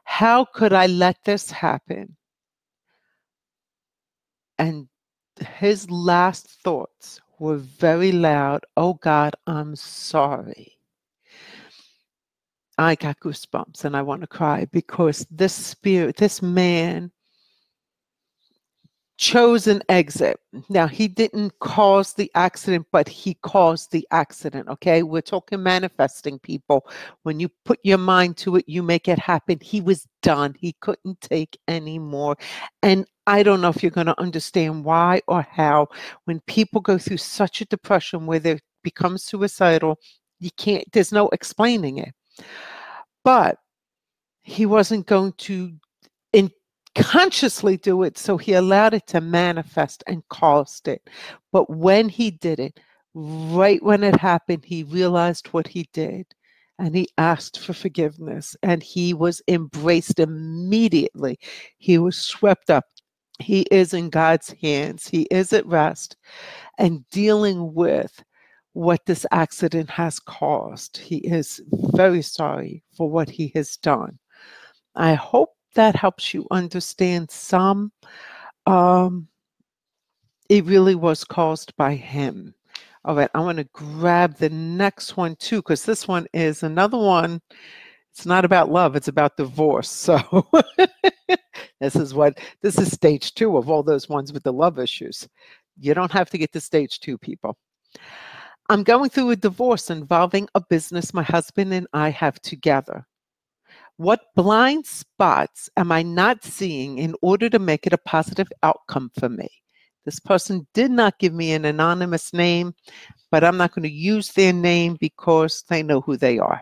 How 0.04 0.46
could 0.46 0.74
I 0.74 0.88
let 0.88 1.18
this 1.24 1.52
happen? 1.52 2.16
And 4.58 4.88
his 5.58 5.90
last 5.90 6.50
thoughts 6.64 7.22
were 7.40 7.58
very 7.58 8.12
loud 8.12 8.66
Oh 8.76 8.96
God, 8.96 9.36
I'm 9.48 9.76
sorry. 9.76 10.74
I 12.78 12.96
got 12.96 13.20
goosebumps 13.20 13.84
and 13.84 13.96
I 13.96 14.02
want 14.02 14.22
to 14.22 14.28
cry 14.28 14.66
because 14.72 15.28
this 15.30 15.54
spirit, 15.54 16.16
this 16.16 16.42
man 16.42 17.12
chose 19.20 19.68
an 19.68 19.84
exit. 19.90 20.40
Now, 20.70 20.88
he 20.88 21.10
didn't 21.10 21.52
cause 21.60 22.14
the 22.14 22.32
accident, 22.36 22.88
but 22.94 23.10
he 23.10 23.34
caused 23.34 23.92
the 23.92 24.08
accident. 24.12 24.70
Okay. 24.70 25.04
We're 25.04 25.22
talking 25.22 25.62
manifesting 25.62 26.40
people. 26.40 26.88
When 27.24 27.38
you 27.38 27.50
put 27.66 27.80
your 27.84 27.98
mind 27.98 28.38
to 28.38 28.56
it, 28.56 28.64
you 28.66 28.82
make 28.82 29.10
it 29.10 29.20
happen. 29.20 29.60
He 29.62 29.82
was 29.82 30.08
done. 30.22 30.56
He 30.58 30.74
couldn't 30.80 31.20
take 31.20 31.60
any 31.68 32.00
more. 32.00 32.38
And 32.82 33.06
I 33.28 33.44
don't 33.44 33.60
know 33.60 33.68
if 33.68 33.84
you're 33.84 33.92
going 33.92 34.08
to 34.08 34.22
understand 34.22 34.86
why 34.86 35.22
or 35.28 35.42
how. 35.42 35.90
When 36.24 36.40
people 36.48 36.80
go 36.80 36.98
through 36.98 37.18
such 37.18 37.60
a 37.60 37.66
depression 37.66 38.26
where 38.26 38.40
they 38.40 38.58
become 38.84 39.18
suicidal, 39.18 40.00
you 40.40 40.50
can't, 40.56 40.90
there's 40.94 41.12
no 41.12 41.28
explaining 41.30 41.98
it. 41.98 42.14
But 43.26 43.58
he 44.44 44.66
wasn't 44.66 45.08
going 45.08 45.34
to 45.40 45.74
consciously 46.96 47.78
do 47.78 48.04
it. 48.04 48.18
So 48.18 48.38
he 48.38 48.54
allowed 48.54 48.94
it 48.94 49.08
to 49.08 49.22
manifest 49.22 50.04
and 50.08 50.28
caused 50.30 50.88
it. 50.88 51.08
But 51.52 51.70
when 51.70 52.10
he 52.10 52.32
did 52.32 52.60
it, 52.60 52.80
right 53.14 53.82
when 53.84 54.04
it 54.04 54.16
happened, 54.16 54.66
he 54.66 54.84
realized 54.84 55.48
what 55.48 55.68
he 55.68 55.90
did 55.94 56.26
and 56.78 56.96
he 56.96 57.10
asked 57.18 57.60
for 57.60 57.74
forgiveness 57.74 58.56
and 58.64 58.82
he 58.82 59.14
was 59.14 59.42
embraced 59.48 60.20
immediately. 60.20 61.38
He 61.78 61.98
was 61.98 62.18
swept 62.18 62.70
up. 62.70 62.86
He 63.40 63.62
is 63.72 63.94
in 63.94 64.10
God's 64.10 64.54
hands. 64.62 65.08
He 65.08 65.24
is 65.24 65.54
at 65.54 65.66
rest 65.66 66.18
and 66.78 67.08
dealing 67.10 67.74
with 67.74 68.24
what 68.74 69.06
this 69.06 69.26
accident 69.32 69.90
has 69.90 70.20
caused. 70.20 70.98
He 70.98 71.18
is 71.18 71.62
very 71.72 72.22
sorry 72.22 72.84
for 72.96 73.10
what 73.10 73.30
he 73.30 73.52
has 73.56 73.78
done. 73.78 74.20
I 74.96 75.14
hope 75.14 75.50
that 75.76 75.96
helps 75.96 76.34
you 76.34 76.48
understand 76.52 77.30
some. 77.30 77.92
Um, 78.66 79.28
it 80.50 80.66
really 80.66 80.96
was 80.96 81.24
caused 81.24 81.76
by 81.76 81.96
him. 81.96 82.54
All 83.06 83.16
right, 83.16 83.30
I 83.34 83.40
want 83.40 83.60
to 83.60 83.64
grab 83.74 84.36
the 84.36 84.50
next 84.50 85.16
one 85.16 85.36
too, 85.38 85.58
because 85.58 85.86
this 85.86 86.08
one 86.08 86.28
is 86.34 86.64
another 86.64 86.98
one. 86.98 87.42
It's 88.12 88.26
not 88.26 88.44
about 88.44 88.72
love, 88.72 88.96
it's 88.96 89.08
about 89.08 89.38
divorce. 89.38 89.90
So 89.90 90.20
this 91.80 91.96
is 91.96 92.14
what 92.14 92.40
this 92.62 92.78
is 92.78 92.92
stage 92.92 93.34
two 93.36 93.58
of 93.58 93.70
all 93.70 93.84
those 93.84 94.10
ones 94.10 94.34
with 94.34 94.44
the 94.44 94.52
love 94.52 94.80
issues. 94.80 95.28
You 95.80 95.94
don't 95.94 96.12
have 96.12 96.30
to 96.32 96.38
get 96.38 96.52
to 96.54 96.60
stage 96.60 97.00
two, 97.00 97.18
people. 97.18 97.58
I'm 98.68 98.84
going 98.84 99.10
through 99.10 99.32
a 99.32 99.36
divorce 99.36 99.90
involving 99.90 100.48
a 100.54 100.62
business 100.62 101.14
my 101.14 101.24
husband 101.24 101.74
and 101.74 101.88
I 101.94 102.10
have 102.10 102.42
together. 102.42 103.08
What 104.00 104.34
blind 104.34 104.86
spots 104.86 105.70
am 105.76 105.92
I 105.92 106.04
not 106.04 106.46
seeing 106.46 107.00
in 107.00 107.16
order 107.22 107.50
to 107.50 107.60
make 107.60 107.86
it 107.86 107.92
a 107.92 107.98
positive 107.98 108.48
outcome 108.64 109.12
for 109.20 109.28
me? 109.28 109.50
This 110.06 110.22
person 110.22 110.66
did 110.74 110.90
not 110.90 111.20
give 111.20 111.34
me 111.34 111.52
an 111.52 111.66
anonymous 111.66 112.32
name, 112.32 112.74
but 113.30 113.44
I'm 113.44 113.58
not 113.58 113.76
going 113.76 113.84
to 113.84 113.92
use 113.92 114.32
their 114.32 114.54
name 114.54 114.96
because 115.02 115.66
they 115.68 115.84
know 115.84 116.00
who 116.00 116.16
they 116.16 116.40
are. 116.40 116.62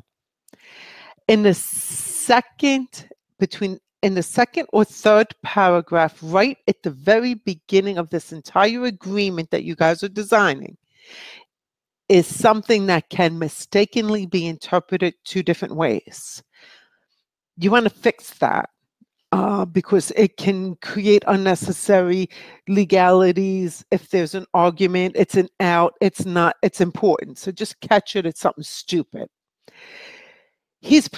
In 1.28 1.44
the 1.44 1.54
second, 1.54 3.08
between 3.38 3.78
in 4.02 4.16
the 4.16 4.24
second 4.24 4.66
or 4.74 4.84
third 4.84 5.28
paragraph, 5.44 6.18
right 6.24 6.58
at 6.68 6.82
the 6.82 6.90
very 6.90 7.36
beginning 7.36 8.00
of 8.00 8.10
this 8.10 8.32
entire 8.32 8.86
agreement 8.86 9.52
that 9.52 9.64
you 9.64 9.76
guys 9.76 10.02
are 10.02 10.10
designing, 10.10 10.76
is 12.10 12.26
something 12.26 12.88
that 12.88 13.12
can 13.12 13.38
mistakenly 13.38 14.26
be 14.26 14.48
interpreted 14.48 15.14
two 15.24 15.44
different 15.44 15.76
ways 15.76 16.42
you 17.58 17.72
want 17.72 17.86
to 17.86 17.90
fix 17.90 18.32
that. 18.40 18.70
uh, 19.34 19.66
because 19.66 20.12
it 20.16 20.38
can 20.38 20.76
create 20.78 21.24
unnecessary 21.28 22.30
legalities. 22.70 23.84
If 23.92 24.10
there's 24.10 24.36
an 24.36 24.46
argument, 24.54 25.16
it's 25.18 25.36
an 25.36 25.50
out, 25.60 25.94
it's 26.02 26.26
not, 26.26 26.56
it's 26.64 26.82
important. 26.82 27.38
So 27.38 27.52
just 27.52 27.80
catch 27.82 28.16
it, 28.16 28.26
it's 28.26 28.40
something 28.40 28.64
stupid. 28.64 29.28
He's, 30.82 31.10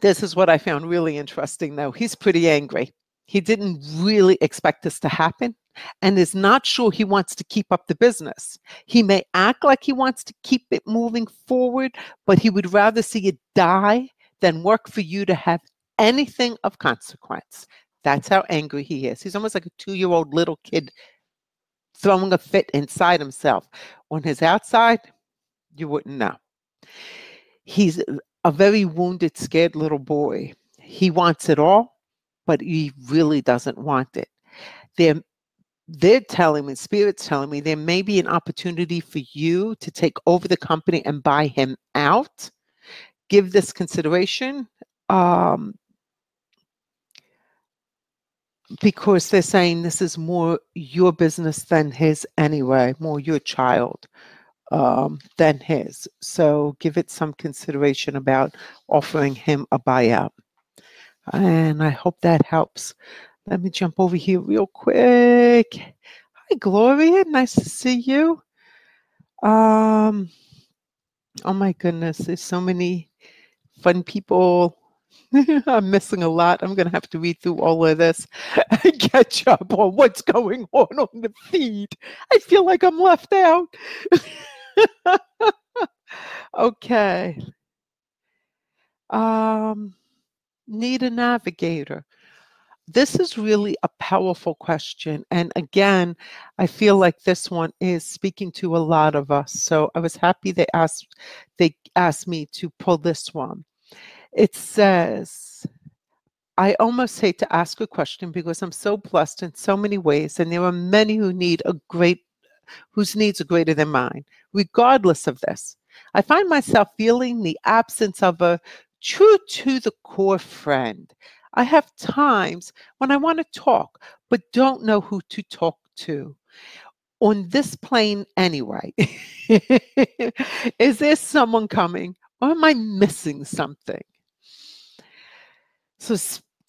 this 0.00 0.22
is 0.22 0.34
what 0.36 0.48
I 0.50 0.58
found 0.58 0.88
really 0.88 1.18
interesting 1.18 1.76
though. 1.76 1.92
He's 1.92 2.14
pretty 2.14 2.48
angry. 2.48 2.92
He 3.26 3.40
didn't 3.40 3.80
really 3.96 4.38
expect 4.40 4.82
this 4.82 5.00
to 5.00 5.08
happen 5.08 5.54
and 6.02 6.18
is 6.18 6.34
not 6.34 6.66
sure 6.66 6.90
he 6.90 7.04
wants 7.04 7.34
to 7.36 7.44
keep 7.44 7.66
up 7.70 7.86
the 7.86 7.94
business. 7.96 8.58
He 8.86 9.02
may 9.02 9.22
act 9.34 9.64
like 9.64 9.82
he 9.82 9.92
wants 9.92 10.24
to 10.24 10.34
keep 10.44 10.66
it 10.70 10.82
moving 10.86 11.26
forward, 11.46 11.92
but 12.26 12.38
he 12.38 12.50
would 12.50 12.72
rather 12.72 13.02
see 13.02 13.28
it 13.28 13.38
die 13.54 14.08
than 14.44 14.62
work 14.62 14.90
for 14.90 15.00
you 15.00 15.24
to 15.24 15.34
have 15.34 15.62
anything 15.98 16.54
of 16.64 16.78
consequence. 16.78 17.66
That's 18.02 18.28
how 18.28 18.44
angry 18.50 18.82
he 18.82 19.06
is. 19.08 19.22
He's 19.22 19.34
almost 19.34 19.54
like 19.54 19.64
a 19.64 19.70
two 19.78 19.94
year 19.94 20.08
old 20.08 20.34
little 20.34 20.58
kid 20.64 20.92
throwing 21.96 22.30
a 22.30 22.36
fit 22.36 22.70
inside 22.74 23.20
himself. 23.20 23.66
On 24.10 24.22
his 24.22 24.42
outside, 24.42 25.00
you 25.74 25.88
wouldn't 25.88 26.18
know. 26.18 26.36
He's 27.64 28.04
a 28.44 28.52
very 28.52 28.84
wounded, 28.84 29.38
scared 29.38 29.74
little 29.74 29.98
boy. 29.98 30.52
He 30.78 31.10
wants 31.10 31.48
it 31.48 31.58
all, 31.58 31.96
but 32.46 32.60
he 32.60 32.92
really 33.08 33.40
doesn't 33.40 33.78
want 33.78 34.14
it. 34.14 34.28
They're, 34.98 35.22
they're 35.88 36.20
telling 36.20 36.66
me, 36.66 36.74
Spirit's 36.74 37.26
telling 37.26 37.48
me, 37.48 37.60
there 37.60 37.78
may 37.78 38.02
be 38.02 38.20
an 38.20 38.28
opportunity 38.28 39.00
for 39.00 39.22
you 39.32 39.74
to 39.76 39.90
take 39.90 40.18
over 40.26 40.46
the 40.48 40.58
company 40.58 41.02
and 41.06 41.22
buy 41.22 41.46
him 41.46 41.76
out. 41.94 42.50
Give 43.28 43.52
this 43.52 43.72
consideration. 43.72 44.68
Um, 45.08 45.74
because 48.80 49.28
they're 49.28 49.42
saying 49.42 49.82
this 49.82 50.00
is 50.00 50.16
more 50.16 50.58
your 50.74 51.12
business 51.12 51.64
than 51.64 51.90
his 51.90 52.26
anyway, 52.38 52.94
more 52.98 53.20
your 53.20 53.38
child 53.38 54.06
um, 54.72 55.18
than 55.36 55.60
his. 55.60 56.08
So 56.20 56.76
give 56.80 56.96
it 56.96 57.10
some 57.10 57.34
consideration 57.34 58.16
about 58.16 58.54
offering 58.88 59.34
him 59.34 59.66
a 59.70 59.78
buyout. 59.78 60.30
And 61.32 61.82
I 61.82 61.90
hope 61.90 62.20
that 62.20 62.44
helps. 62.44 62.94
Let 63.46 63.62
me 63.62 63.70
jump 63.70 63.94
over 63.98 64.16
here 64.16 64.40
real 64.40 64.66
quick. 64.66 65.74
Hi, 65.76 66.56
Gloria. 66.58 67.24
Nice 67.26 67.54
to 67.54 67.68
see 67.68 68.00
you. 68.00 68.42
Um, 69.42 70.30
oh 71.44 71.52
my 71.52 71.72
goodness, 71.72 72.18
there's 72.18 72.40
so 72.40 72.60
many 72.60 73.10
fun 73.80 74.02
people 74.02 74.78
I'm 75.66 75.90
missing 75.90 76.22
a 76.22 76.28
lot. 76.28 76.62
I'm 76.62 76.74
going 76.74 76.86
to 76.86 76.92
have 76.92 77.08
to 77.10 77.18
read 77.18 77.40
through 77.40 77.58
all 77.58 77.84
of 77.86 77.98
this 77.98 78.26
and 78.84 78.98
catch 79.00 79.46
up 79.46 79.72
on 79.72 79.96
what's 79.96 80.22
going 80.22 80.66
on 80.72 80.98
on 80.98 81.20
the 81.20 81.32
feed. 81.44 81.88
I 82.32 82.38
feel 82.38 82.64
like 82.64 82.82
I'm 82.82 82.98
left 82.98 83.32
out. 83.32 83.66
okay. 86.58 87.38
Um, 89.10 89.94
need 90.66 91.02
a 91.02 91.10
navigator. 91.10 92.04
This 92.86 93.18
is 93.18 93.38
really 93.38 93.76
a 93.82 93.88
powerful 93.98 94.54
question. 94.56 95.24
And 95.30 95.50
again, 95.56 96.16
I 96.58 96.66
feel 96.66 96.98
like 96.98 97.22
this 97.22 97.50
one 97.50 97.72
is 97.80 98.04
speaking 98.04 98.52
to 98.52 98.76
a 98.76 98.78
lot 98.78 99.14
of 99.14 99.30
us. 99.30 99.52
So 99.52 99.90
I 99.94 100.00
was 100.00 100.16
happy 100.16 100.52
they 100.52 100.66
asked 100.74 101.06
they 101.58 101.76
asked 101.96 102.28
me 102.28 102.46
to 102.52 102.70
pull 102.78 102.98
this 102.98 103.32
one. 103.32 103.64
It 104.32 104.54
says, 104.54 105.66
I 106.58 106.74
almost 106.74 107.20
hate 107.20 107.38
to 107.38 107.56
ask 107.56 107.80
a 107.80 107.86
question 107.86 108.30
because 108.30 108.62
I'm 108.62 108.72
so 108.72 108.96
blessed 108.96 109.42
in 109.42 109.54
so 109.54 109.76
many 109.76 109.98
ways, 109.98 110.38
and 110.38 110.52
there 110.52 110.62
are 110.62 110.72
many 110.72 111.16
who 111.16 111.32
need 111.32 111.62
a 111.64 111.74
great, 111.88 112.20
whose 112.90 113.16
needs 113.16 113.40
are 113.40 113.44
greater 113.44 113.74
than 113.74 113.88
mine. 113.88 114.24
Regardless 114.52 115.26
of 115.26 115.40
this, 115.40 115.76
I 116.14 116.22
find 116.22 116.48
myself 116.48 116.88
feeling 116.96 117.42
the 117.42 117.58
absence 117.64 118.22
of 118.22 118.40
a 118.40 118.60
true 119.02 119.38
to 119.48 119.80
the 119.80 119.92
core 120.02 120.38
friend. 120.38 121.12
I 121.54 121.62
have 121.62 121.94
times 121.96 122.72
when 122.98 123.10
I 123.10 123.16
want 123.16 123.38
to 123.38 123.60
talk, 123.60 124.02
but 124.30 124.52
don't 124.52 124.84
know 124.84 125.00
who 125.00 125.20
to 125.30 125.42
talk 125.44 125.78
to. 125.96 126.36
On 127.20 127.48
this 127.48 127.74
plane, 127.76 128.26
anyway, 128.36 128.92
is 130.78 130.98
there 130.98 131.16
someone 131.16 131.68
coming 131.68 132.14
or 132.40 132.50
am 132.50 132.64
I 132.64 132.74
missing 132.74 133.44
something? 133.44 134.02
So 135.98 136.16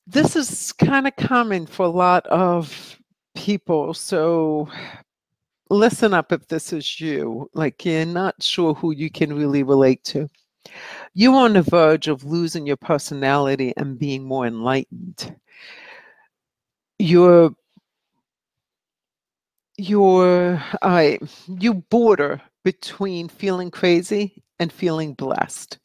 this 0.07 0.35
is 0.35 0.71
kind 0.71 1.07
of 1.07 1.15
common 1.15 1.65
for 1.65 1.85
a 1.85 1.89
lot 1.89 2.25
of 2.27 2.97
people. 3.35 3.93
So 3.93 4.69
listen 5.69 6.13
up 6.13 6.31
if 6.31 6.47
this 6.47 6.71
is 6.71 7.01
you. 7.01 7.49
Like 7.53 7.83
you're 7.83 8.05
not 8.05 8.41
sure 8.41 8.73
who 8.73 8.91
you 8.91 9.09
can 9.09 9.33
really 9.33 9.63
relate 9.63 10.03
to. 10.05 10.29
You're 11.13 11.35
on 11.35 11.53
the 11.53 11.61
verge 11.61 12.07
of 12.07 12.23
losing 12.23 12.65
your 12.67 12.77
personality 12.77 13.73
and 13.77 13.97
being 13.97 14.23
more 14.23 14.45
enlightened. 14.45 15.35
You're 16.99 17.51
you're 19.77 20.63
I 20.81 21.19
you 21.47 21.75
border 21.75 22.41
between 22.63 23.27
feeling 23.27 23.71
crazy 23.71 24.43
and 24.59 24.71
feeling 24.71 25.13
blessed 25.13 25.77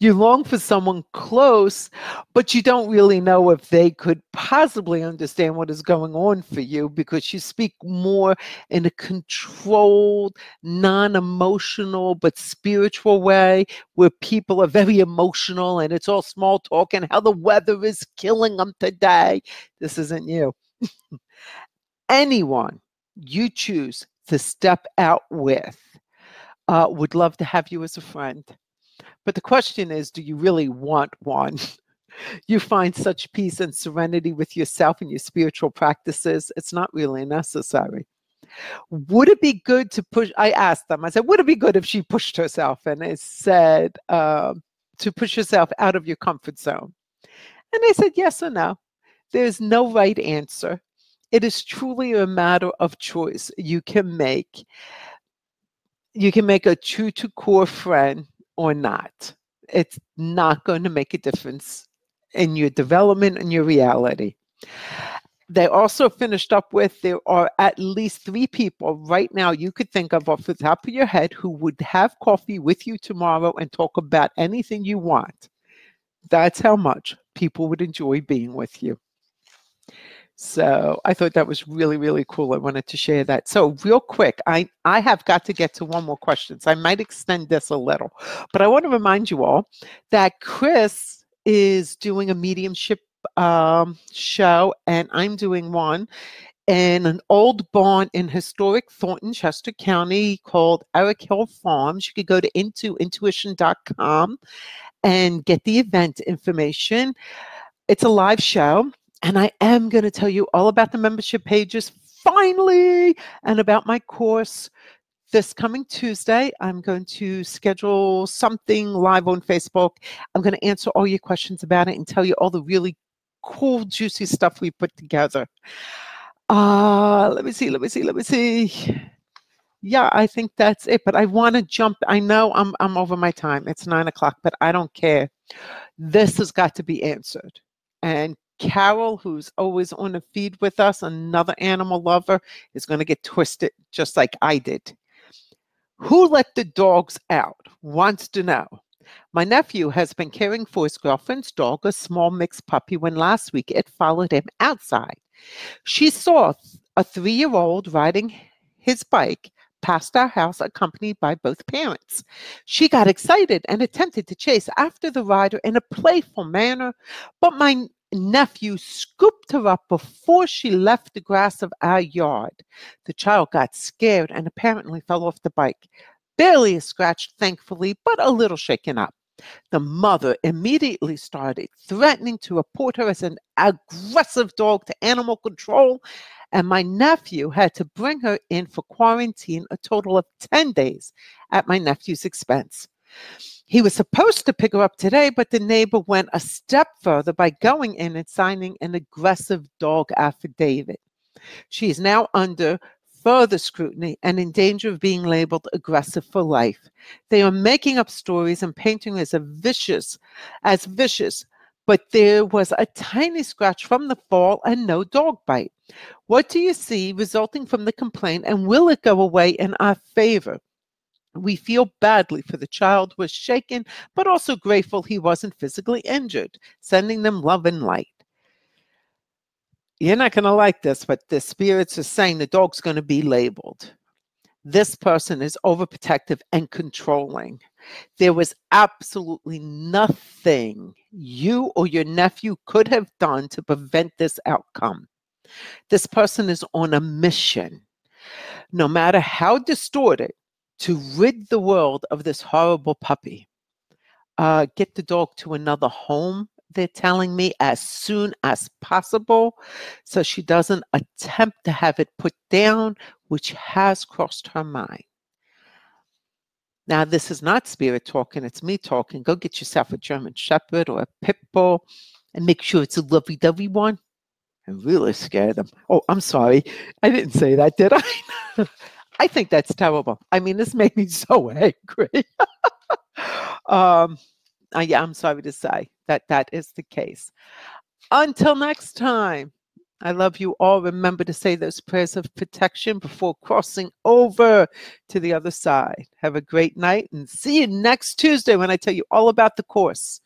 you 0.00 0.14
long 0.14 0.44
for 0.44 0.58
someone 0.58 1.04
close, 1.12 1.90
but 2.34 2.54
you 2.54 2.62
don't 2.62 2.90
really 2.90 3.20
know 3.20 3.50
if 3.50 3.68
they 3.68 3.90
could 3.90 4.22
possibly 4.32 5.02
understand 5.02 5.56
what 5.56 5.70
is 5.70 5.82
going 5.82 6.14
on 6.14 6.42
for 6.42 6.60
you 6.60 6.88
because 6.88 7.32
you 7.32 7.38
speak 7.38 7.74
more 7.84 8.34
in 8.70 8.86
a 8.86 8.90
controlled, 8.90 10.36
non 10.62 11.16
emotional, 11.16 12.14
but 12.14 12.38
spiritual 12.38 13.22
way 13.22 13.66
where 13.94 14.10
people 14.20 14.62
are 14.62 14.66
very 14.66 15.00
emotional 15.00 15.80
and 15.80 15.92
it's 15.92 16.08
all 16.08 16.22
small 16.22 16.58
talk 16.58 16.94
and 16.94 17.06
how 17.10 17.20
the 17.20 17.30
weather 17.30 17.84
is 17.84 18.06
killing 18.16 18.56
them 18.56 18.72
today. 18.80 19.42
This 19.80 19.98
isn't 19.98 20.28
you. 20.28 20.54
Anyone 22.08 22.80
you 23.16 23.48
choose 23.48 24.06
to 24.28 24.38
step 24.38 24.86
out 24.98 25.22
with 25.30 25.78
uh, 26.68 26.86
would 26.88 27.14
love 27.14 27.36
to 27.36 27.44
have 27.44 27.70
you 27.70 27.82
as 27.82 27.96
a 27.96 28.00
friend. 28.00 28.44
But 29.24 29.34
the 29.34 29.40
question 29.40 29.90
is 29.90 30.10
do 30.10 30.22
you 30.22 30.36
really 30.36 30.68
want 30.68 31.10
one? 31.20 31.58
you 32.46 32.60
find 32.60 32.94
such 32.94 33.32
peace 33.32 33.60
and 33.60 33.74
serenity 33.74 34.32
with 34.32 34.56
yourself 34.56 35.00
and 35.00 35.10
your 35.10 35.18
spiritual 35.18 35.70
practices, 35.70 36.52
it's 36.56 36.72
not 36.72 36.92
really 36.92 37.24
necessary. 37.24 38.06
Would 38.90 39.28
it 39.28 39.40
be 39.40 39.62
good 39.64 39.90
to 39.92 40.02
push? 40.02 40.30
I 40.36 40.50
asked 40.50 40.88
them, 40.88 41.04
I 41.04 41.10
said, 41.10 41.26
would 41.26 41.40
it 41.40 41.46
be 41.46 41.54
good 41.54 41.76
if 41.76 41.86
she 41.86 42.02
pushed 42.02 42.36
herself? 42.36 42.84
And 42.86 43.02
I 43.02 43.14
said, 43.14 43.96
uh, 44.08 44.54
to 44.98 45.12
push 45.12 45.36
yourself 45.36 45.70
out 45.78 45.96
of 45.96 46.06
your 46.06 46.16
comfort 46.16 46.58
zone. 46.58 46.92
And 47.72 47.82
they 47.82 47.92
said, 47.92 48.12
yes 48.16 48.42
or 48.42 48.50
no. 48.50 48.78
There's 49.32 49.60
no 49.60 49.92
right 49.92 50.18
answer. 50.18 50.80
It 51.30 51.44
is 51.44 51.62
truly 51.62 52.14
a 52.14 52.26
matter 52.26 52.70
of 52.80 52.98
choice 52.98 53.52
you 53.56 53.80
can 53.80 54.16
make. 54.16 54.66
You 56.12 56.32
can 56.32 56.44
make 56.44 56.66
a 56.66 56.74
true 56.74 57.12
to 57.12 57.28
core 57.30 57.66
friend 57.66 58.26
or 58.60 58.74
not. 58.74 59.34
It's 59.72 59.98
not 60.18 60.64
going 60.64 60.82
to 60.82 60.90
make 60.90 61.14
a 61.14 61.18
difference 61.18 61.88
in 62.34 62.56
your 62.56 62.68
development 62.68 63.38
and 63.38 63.50
your 63.50 63.64
reality. 63.64 64.34
They 65.48 65.66
also 65.66 66.10
finished 66.10 66.52
up 66.52 66.74
with 66.74 67.00
there 67.00 67.20
are 67.26 67.50
at 67.58 67.78
least 67.78 68.22
three 68.22 68.46
people 68.46 68.98
right 68.98 69.32
now 69.32 69.50
you 69.50 69.72
could 69.72 69.90
think 69.90 70.12
of 70.12 70.28
off 70.28 70.44
the 70.44 70.54
top 70.54 70.86
of 70.86 70.92
your 70.92 71.06
head 71.06 71.32
who 71.32 71.48
would 71.48 71.80
have 71.80 72.14
coffee 72.22 72.58
with 72.58 72.86
you 72.86 72.98
tomorrow 72.98 73.54
and 73.58 73.72
talk 73.72 73.96
about 73.96 74.30
anything 74.36 74.84
you 74.84 74.98
want. 74.98 75.48
That's 76.28 76.60
how 76.60 76.76
much 76.76 77.16
people 77.34 77.66
would 77.70 77.80
enjoy 77.80 78.20
being 78.20 78.52
with 78.52 78.82
you. 78.82 78.98
So 80.42 80.98
I 81.04 81.12
thought 81.12 81.34
that 81.34 81.46
was 81.46 81.68
really, 81.68 81.98
really 81.98 82.24
cool. 82.26 82.54
I 82.54 82.56
wanted 82.56 82.86
to 82.86 82.96
share 82.96 83.24
that. 83.24 83.46
So 83.46 83.76
real 83.84 84.00
quick, 84.00 84.40
I, 84.46 84.70
I 84.86 85.00
have 85.00 85.22
got 85.26 85.44
to 85.44 85.52
get 85.52 85.74
to 85.74 85.84
one 85.84 86.04
more 86.04 86.16
question. 86.16 86.58
So 86.58 86.70
I 86.70 86.76
might 86.76 86.98
extend 86.98 87.50
this 87.50 87.68
a 87.68 87.76
little, 87.76 88.10
but 88.50 88.62
I 88.62 88.66
want 88.66 88.84
to 88.86 88.88
remind 88.88 89.30
you 89.30 89.44
all 89.44 89.68
that 90.12 90.40
Chris 90.40 91.26
is 91.44 91.94
doing 91.94 92.30
a 92.30 92.34
mediumship 92.34 93.00
um, 93.36 93.98
show 94.12 94.72
and 94.86 95.10
I'm 95.12 95.36
doing 95.36 95.72
one 95.72 96.08
in 96.66 97.04
an 97.04 97.20
old 97.28 97.70
barn 97.70 98.08
in 98.14 98.26
historic 98.26 98.90
Thornton, 98.90 99.34
Chester 99.34 99.72
County 99.72 100.38
called 100.38 100.84
Eric 100.96 101.20
Hill 101.20 101.48
Farms. 101.48 102.06
You 102.06 102.14
could 102.14 102.26
go 102.26 102.40
to 102.40 102.50
intointuition.com 102.56 104.38
and 105.04 105.44
get 105.44 105.64
the 105.64 105.78
event 105.78 106.20
information. 106.20 107.12
It's 107.88 108.04
a 108.04 108.08
live 108.08 108.42
show 108.42 108.90
and 109.22 109.38
I 109.38 109.50
am 109.60 109.88
going 109.88 110.04
to 110.04 110.10
tell 110.10 110.28
you 110.28 110.46
all 110.54 110.68
about 110.68 110.92
the 110.92 110.98
membership 110.98 111.44
pages 111.44 111.92
finally 112.22 113.16
and 113.44 113.58
about 113.58 113.86
my 113.86 113.98
course. 113.98 114.70
This 115.32 115.52
coming 115.52 115.84
Tuesday, 115.84 116.50
I'm 116.60 116.80
going 116.80 117.04
to 117.04 117.44
schedule 117.44 118.26
something 118.26 118.88
live 118.88 119.28
on 119.28 119.40
Facebook. 119.40 119.92
I'm 120.34 120.42
going 120.42 120.54
to 120.54 120.64
answer 120.64 120.90
all 120.90 121.06
your 121.06 121.20
questions 121.20 121.62
about 121.62 121.88
it 121.88 121.96
and 121.96 122.06
tell 122.06 122.24
you 122.24 122.34
all 122.38 122.50
the 122.50 122.62
really 122.62 122.96
cool, 123.42 123.84
juicy 123.84 124.26
stuff 124.26 124.60
we 124.60 124.72
put 124.72 124.94
together. 124.96 125.46
Uh, 126.48 127.28
let 127.28 127.44
me 127.44 127.52
see, 127.52 127.70
let 127.70 127.80
me 127.80 127.88
see, 127.88 128.02
let 128.02 128.16
me 128.16 128.24
see. 128.24 129.00
Yeah, 129.82 130.10
I 130.12 130.26
think 130.26 130.50
that's 130.56 130.88
it. 130.88 131.02
But 131.04 131.14
I 131.14 131.26
want 131.26 131.54
to 131.56 131.62
jump. 131.62 131.96
I 132.08 132.18
know 132.18 132.52
I'm 132.54 132.74
I'm 132.80 132.98
over 132.98 133.16
my 133.16 133.30
time. 133.30 133.66
It's 133.66 133.86
nine 133.86 134.08
o'clock, 134.08 134.36
but 134.42 134.52
I 134.60 134.72
don't 134.72 134.92
care. 134.94 135.30
This 135.96 136.36
has 136.38 136.50
got 136.52 136.74
to 136.74 136.82
be 136.82 137.02
answered. 137.02 137.60
And 138.02 138.36
Carol, 138.60 139.16
who's 139.16 139.50
always 139.58 139.92
on 139.94 140.12
the 140.12 140.22
feed 140.32 140.56
with 140.60 140.78
us, 140.78 141.02
another 141.02 141.54
animal 141.58 142.00
lover, 142.02 142.40
is 142.74 142.86
going 142.86 142.98
to 142.98 143.04
get 143.04 143.22
twisted 143.24 143.72
just 143.90 144.16
like 144.16 144.36
I 144.42 144.58
did. 144.58 144.96
Who 145.96 146.28
let 146.28 146.54
the 146.54 146.64
dogs 146.64 147.18
out? 147.30 147.56
Wants 147.82 148.28
to 148.28 148.42
know. 148.42 148.66
My 149.32 149.44
nephew 149.44 149.88
has 149.88 150.12
been 150.12 150.30
caring 150.30 150.66
for 150.66 150.84
his 150.84 150.98
girlfriend's 150.98 151.50
dog, 151.50 151.80
a 151.84 151.92
small 151.92 152.30
mixed 152.30 152.66
puppy, 152.66 152.96
when 152.96 153.16
last 153.16 153.52
week 153.52 153.70
it 153.70 153.88
followed 153.88 154.32
him 154.32 154.44
outside. 154.60 155.16
She 155.84 156.10
saw 156.10 156.52
a 156.96 157.02
three 157.02 157.32
year 157.32 157.54
old 157.54 157.92
riding 157.92 158.32
his 158.78 159.02
bike 159.02 159.50
past 159.80 160.14
our 160.16 160.28
house, 160.28 160.60
accompanied 160.60 161.18
by 161.20 161.34
both 161.34 161.66
parents. 161.66 162.22
She 162.66 162.88
got 162.88 163.08
excited 163.08 163.64
and 163.68 163.80
attempted 163.80 164.26
to 164.26 164.34
chase 164.34 164.68
after 164.76 165.10
the 165.10 165.24
rider 165.24 165.60
in 165.64 165.76
a 165.76 165.80
playful 165.80 166.44
manner, 166.44 166.92
but 167.40 167.54
my 167.54 167.86
nephew 168.12 168.76
scooped 168.76 169.52
her 169.52 169.66
up 169.66 169.88
before 169.88 170.46
she 170.46 170.70
left 170.70 171.14
the 171.14 171.20
grass 171.20 171.62
of 171.62 171.72
our 171.82 172.00
yard. 172.00 172.64
The 173.04 173.12
child 173.12 173.50
got 173.52 173.74
scared 173.74 174.30
and 174.32 174.46
apparently 174.46 175.00
fell 175.00 175.24
off 175.24 175.42
the 175.42 175.50
bike. 175.50 175.88
Barely 176.36 176.76
a 176.76 176.80
scratch, 176.80 177.30
thankfully, 177.38 177.96
but 178.04 178.20
a 178.22 178.30
little 178.30 178.56
shaken 178.56 178.98
up. 178.98 179.14
The 179.70 179.80
mother 179.80 180.36
immediately 180.42 181.16
started 181.16 181.68
threatening 181.88 182.38
to 182.38 182.56
report 182.56 182.96
her 182.96 183.08
as 183.08 183.22
an 183.22 183.38
aggressive 183.56 184.54
dog 184.56 184.84
to 184.86 185.04
animal 185.04 185.36
control, 185.36 186.02
and 186.52 186.66
my 186.66 186.82
nephew 186.82 187.50
had 187.50 187.74
to 187.74 187.84
bring 187.84 188.20
her 188.20 188.38
in 188.50 188.66
for 188.66 188.82
quarantine 188.82 189.66
a 189.70 189.76
total 189.78 190.18
of 190.18 190.26
10 190.52 190.72
days 190.72 191.12
at 191.52 191.68
my 191.68 191.78
nephew's 191.78 192.24
expense. 192.24 192.86
He 193.66 193.82
was 193.82 193.94
supposed 193.94 194.46
to 194.46 194.52
pick 194.52 194.72
her 194.72 194.82
up 194.82 194.96
today, 194.96 195.30
but 195.30 195.50
the 195.50 195.60
neighbor 195.60 196.00
went 196.00 196.28
a 196.32 196.40
step 196.40 196.88
further 197.02 197.32
by 197.32 197.50
going 197.50 197.94
in 197.94 198.16
and 198.16 198.28
signing 198.28 198.76
an 198.80 198.94
aggressive 198.94 199.66
dog 199.78 200.10
affidavit. 200.16 201.00
She 201.68 201.88
is 201.88 202.00
now 202.00 202.28
under 202.34 202.80
further 203.22 203.58
scrutiny 203.58 204.18
and 204.22 204.40
in 204.40 204.50
danger 204.50 204.88
of 204.88 205.00
being 205.00 205.22
labeled 205.22 205.68
aggressive 205.72 206.24
for 206.24 206.42
life. 206.42 206.88
They 207.28 207.42
are 207.42 207.50
making 207.50 207.98
up 207.98 208.10
stories 208.10 208.62
and 208.62 208.74
painting 208.74 209.18
as 209.18 209.34
a 209.34 209.40
vicious, 209.40 210.18
as 210.64 210.84
vicious, 210.86 211.46
but 211.86 212.10
there 212.12 212.44
was 212.44 212.72
a 212.78 212.86
tiny 212.86 213.42
scratch 213.42 213.86
from 213.86 214.08
the 214.08 214.16
fall 214.30 214.60
and 214.64 214.86
no 214.86 215.04
dog 215.04 215.38
bite. 215.46 215.72
What 216.26 216.48
do 216.48 216.60
you 216.60 216.74
see 216.74 217.12
resulting 217.12 217.66
from 217.66 217.84
the 217.84 217.92
complaint 217.92 218.44
and 218.46 218.66
will 218.66 218.88
it 218.88 219.02
go 219.02 219.20
away 219.20 219.50
in 219.50 219.74
our 219.80 219.94
favor? 219.94 220.58
We 221.34 221.56
feel 221.56 221.90
badly 222.00 222.42
for 222.42 222.56
the 222.56 222.66
child 222.66 223.14
who 223.16 223.22
was 223.22 223.30
shaken, 223.30 223.84
but 224.14 224.26
also 224.26 224.56
grateful 224.56 225.02
he 225.02 225.18
wasn't 225.18 225.58
physically 225.58 226.00
injured, 226.00 226.58
sending 226.80 227.22
them 227.22 227.42
love 227.42 227.66
and 227.66 227.82
light 227.82 228.08
you're 230.00 230.16
not 230.16 230.32
going 230.32 230.44
to 230.44 230.52
like 230.52 230.82
this, 230.82 231.04
but 231.04 231.28
the 231.28 231.40
spirits 231.40 231.98
are 231.98 232.02
saying 232.02 232.38
the 232.38 232.46
dog's 232.46 232.80
going 232.80 232.96
to 232.96 233.02
be 233.02 233.20
labeled. 233.20 233.94
This 234.64 234.94
person 234.94 235.42
is 235.42 235.58
overprotective 235.64 236.40
and 236.52 236.70
controlling. 236.70 237.60
There 238.18 238.32
was 238.32 238.54
absolutely 238.72 239.58
nothing 239.58 240.94
you 241.10 241.70
or 241.76 241.86
your 241.86 242.04
nephew 242.04 242.56
could 242.66 242.88
have 242.88 243.10
done 243.20 243.48
to 243.50 243.62
prevent 243.62 244.12
this 244.18 244.38
outcome. 244.46 245.06
This 245.90 246.06
person 246.06 246.48
is 246.48 246.64
on 246.72 246.94
a 246.94 247.00
mission, 247.00 247.82
no 248.72 248.88
matter 248.88 249.20
how 249.20 249.58
distorted, 249.58 250.32
to 250.80 250.96
rid 251.14 251.48
the 251.48 251.58
world 251.58 252.04
of 252.10 252.24
this 252.24 252.42
horrible 252.42 252.94
puppy. 252.94 253.48
Uh, 254.38 254.66
get 254.76 254.94
the 254.94 255.02
dog 255.02 255.28
to 255.36 255.54
another 255.54 255.88
home 255.88 256.48
they're 256.74 256.88
telling 256.88 257.34
me 257.34 257.52
as 257.60 257.80
soon 257.80 258.34
as 258.42 258.68
possible 258.80 259.56
so 260.04 260.22
she 260.22 260.42
doesn't 260.42 260.84
attempt 260.92 261.58
to 261.64 261.72
have 261.72 261.98
it 261.98 262.08
put 262.18 262.34
down, 262.48 262.96
which 263.28 263.52
has 263.52 264.04
crossed 264.04 264.48
her 264.48 264.64
mind. 264.64 265.04
Now, 266.86 267.04
this 267.04 267.30
is 267.30 267.42
not 267.42 267.68
spirit 267.68 268.04
talking, 268.04 268.44
it's 268.44 268.62
me 268.62 268.78
talking. 268.78 269.22
Go 269.22 269.36
get 269.36 269.60
yourself 269.60 269.92
a 269.92 269.98
German 269.98 270.34
Shepherd 270.34 270.88
or 270.88 271.02
a 271.02 271.06
Pit 271.22 271.36
Bull 271.52 271.84
and 272.34 272.46
make 272.46 272.62
sure 272.62 272.82
it's 272.82 272.96
a 272.96 273.02
lovey 273.02 273.36
dovey 273.36 273.68
one. 273.68 273.98
I 274.68 274.72
really 274.72 275.12
scared 275.12 275.56
them. 275.56 275.68
Oh, 275.88 276.02
I'm 276.08 276.20
sorry. 276.20 276.64
I 277.02 277.10
didn't 277.10 277.32
say 277.32 277.54
that, 277.56 277.76
did 277.76 277.92
I? 277.92 278.02
I 279.20 279.26
think 279.26 279.50
that's 279.50 279.74
terrible. 279.74 280.18
I 280.32 280.40
mean, 280.40 280.56
this 280.56 280.74
made 280.74 280.96
me 280.96 281.06
so 281.08 281.50
angry. 281.50 282.24
um, 283.66 284.16
uh, 284.74 284.80
yeah, 284.80 285.02
I'm 285.02 285.12
sorry 285.12 285.42
to 285.42 285.52
say 285.52 285.90
that 286.08 286.22
that 286.28 286.48
is 286.54 286.72
the 286.72 286.82
case. 286.84 287.30
Until 288.10 288.56
next 288.56 288.94
time, 288.94 289.52
I 290.00 290.12
love 290.12 290.40
you 290.40 290.52
all. 290.52 290.80
Remember 290.80 291.22
to 291.24 291.34
say 291.34 291.54
those 291.54 291.82
prayers 291.82 292.16
of 292.16 292.34
protection 292.34 292.98
before 292.98 293.34
crossing 293.42 293.90
over 294.06 294.66
to 295.10 295.20
the 295.20 295.34
other 295.34 295.50
side. 295.50 296.06
Have 296.16 296.34
a 296.34 296.40
great 296.40 296.78
night 296.78 297.10
and 297.12 297.28
see 297.28 297.60
you 297.60 297.66
next 297.66 298.14
Tuesday 298.14 298.56
when 298.56 298.70
I 298.70 298.78
tell 298.78 298.94
you 298.94 299.04
all 299.10 299.28
about 299.28 299.56
the 299.56 299.64
course. 299.64 300.22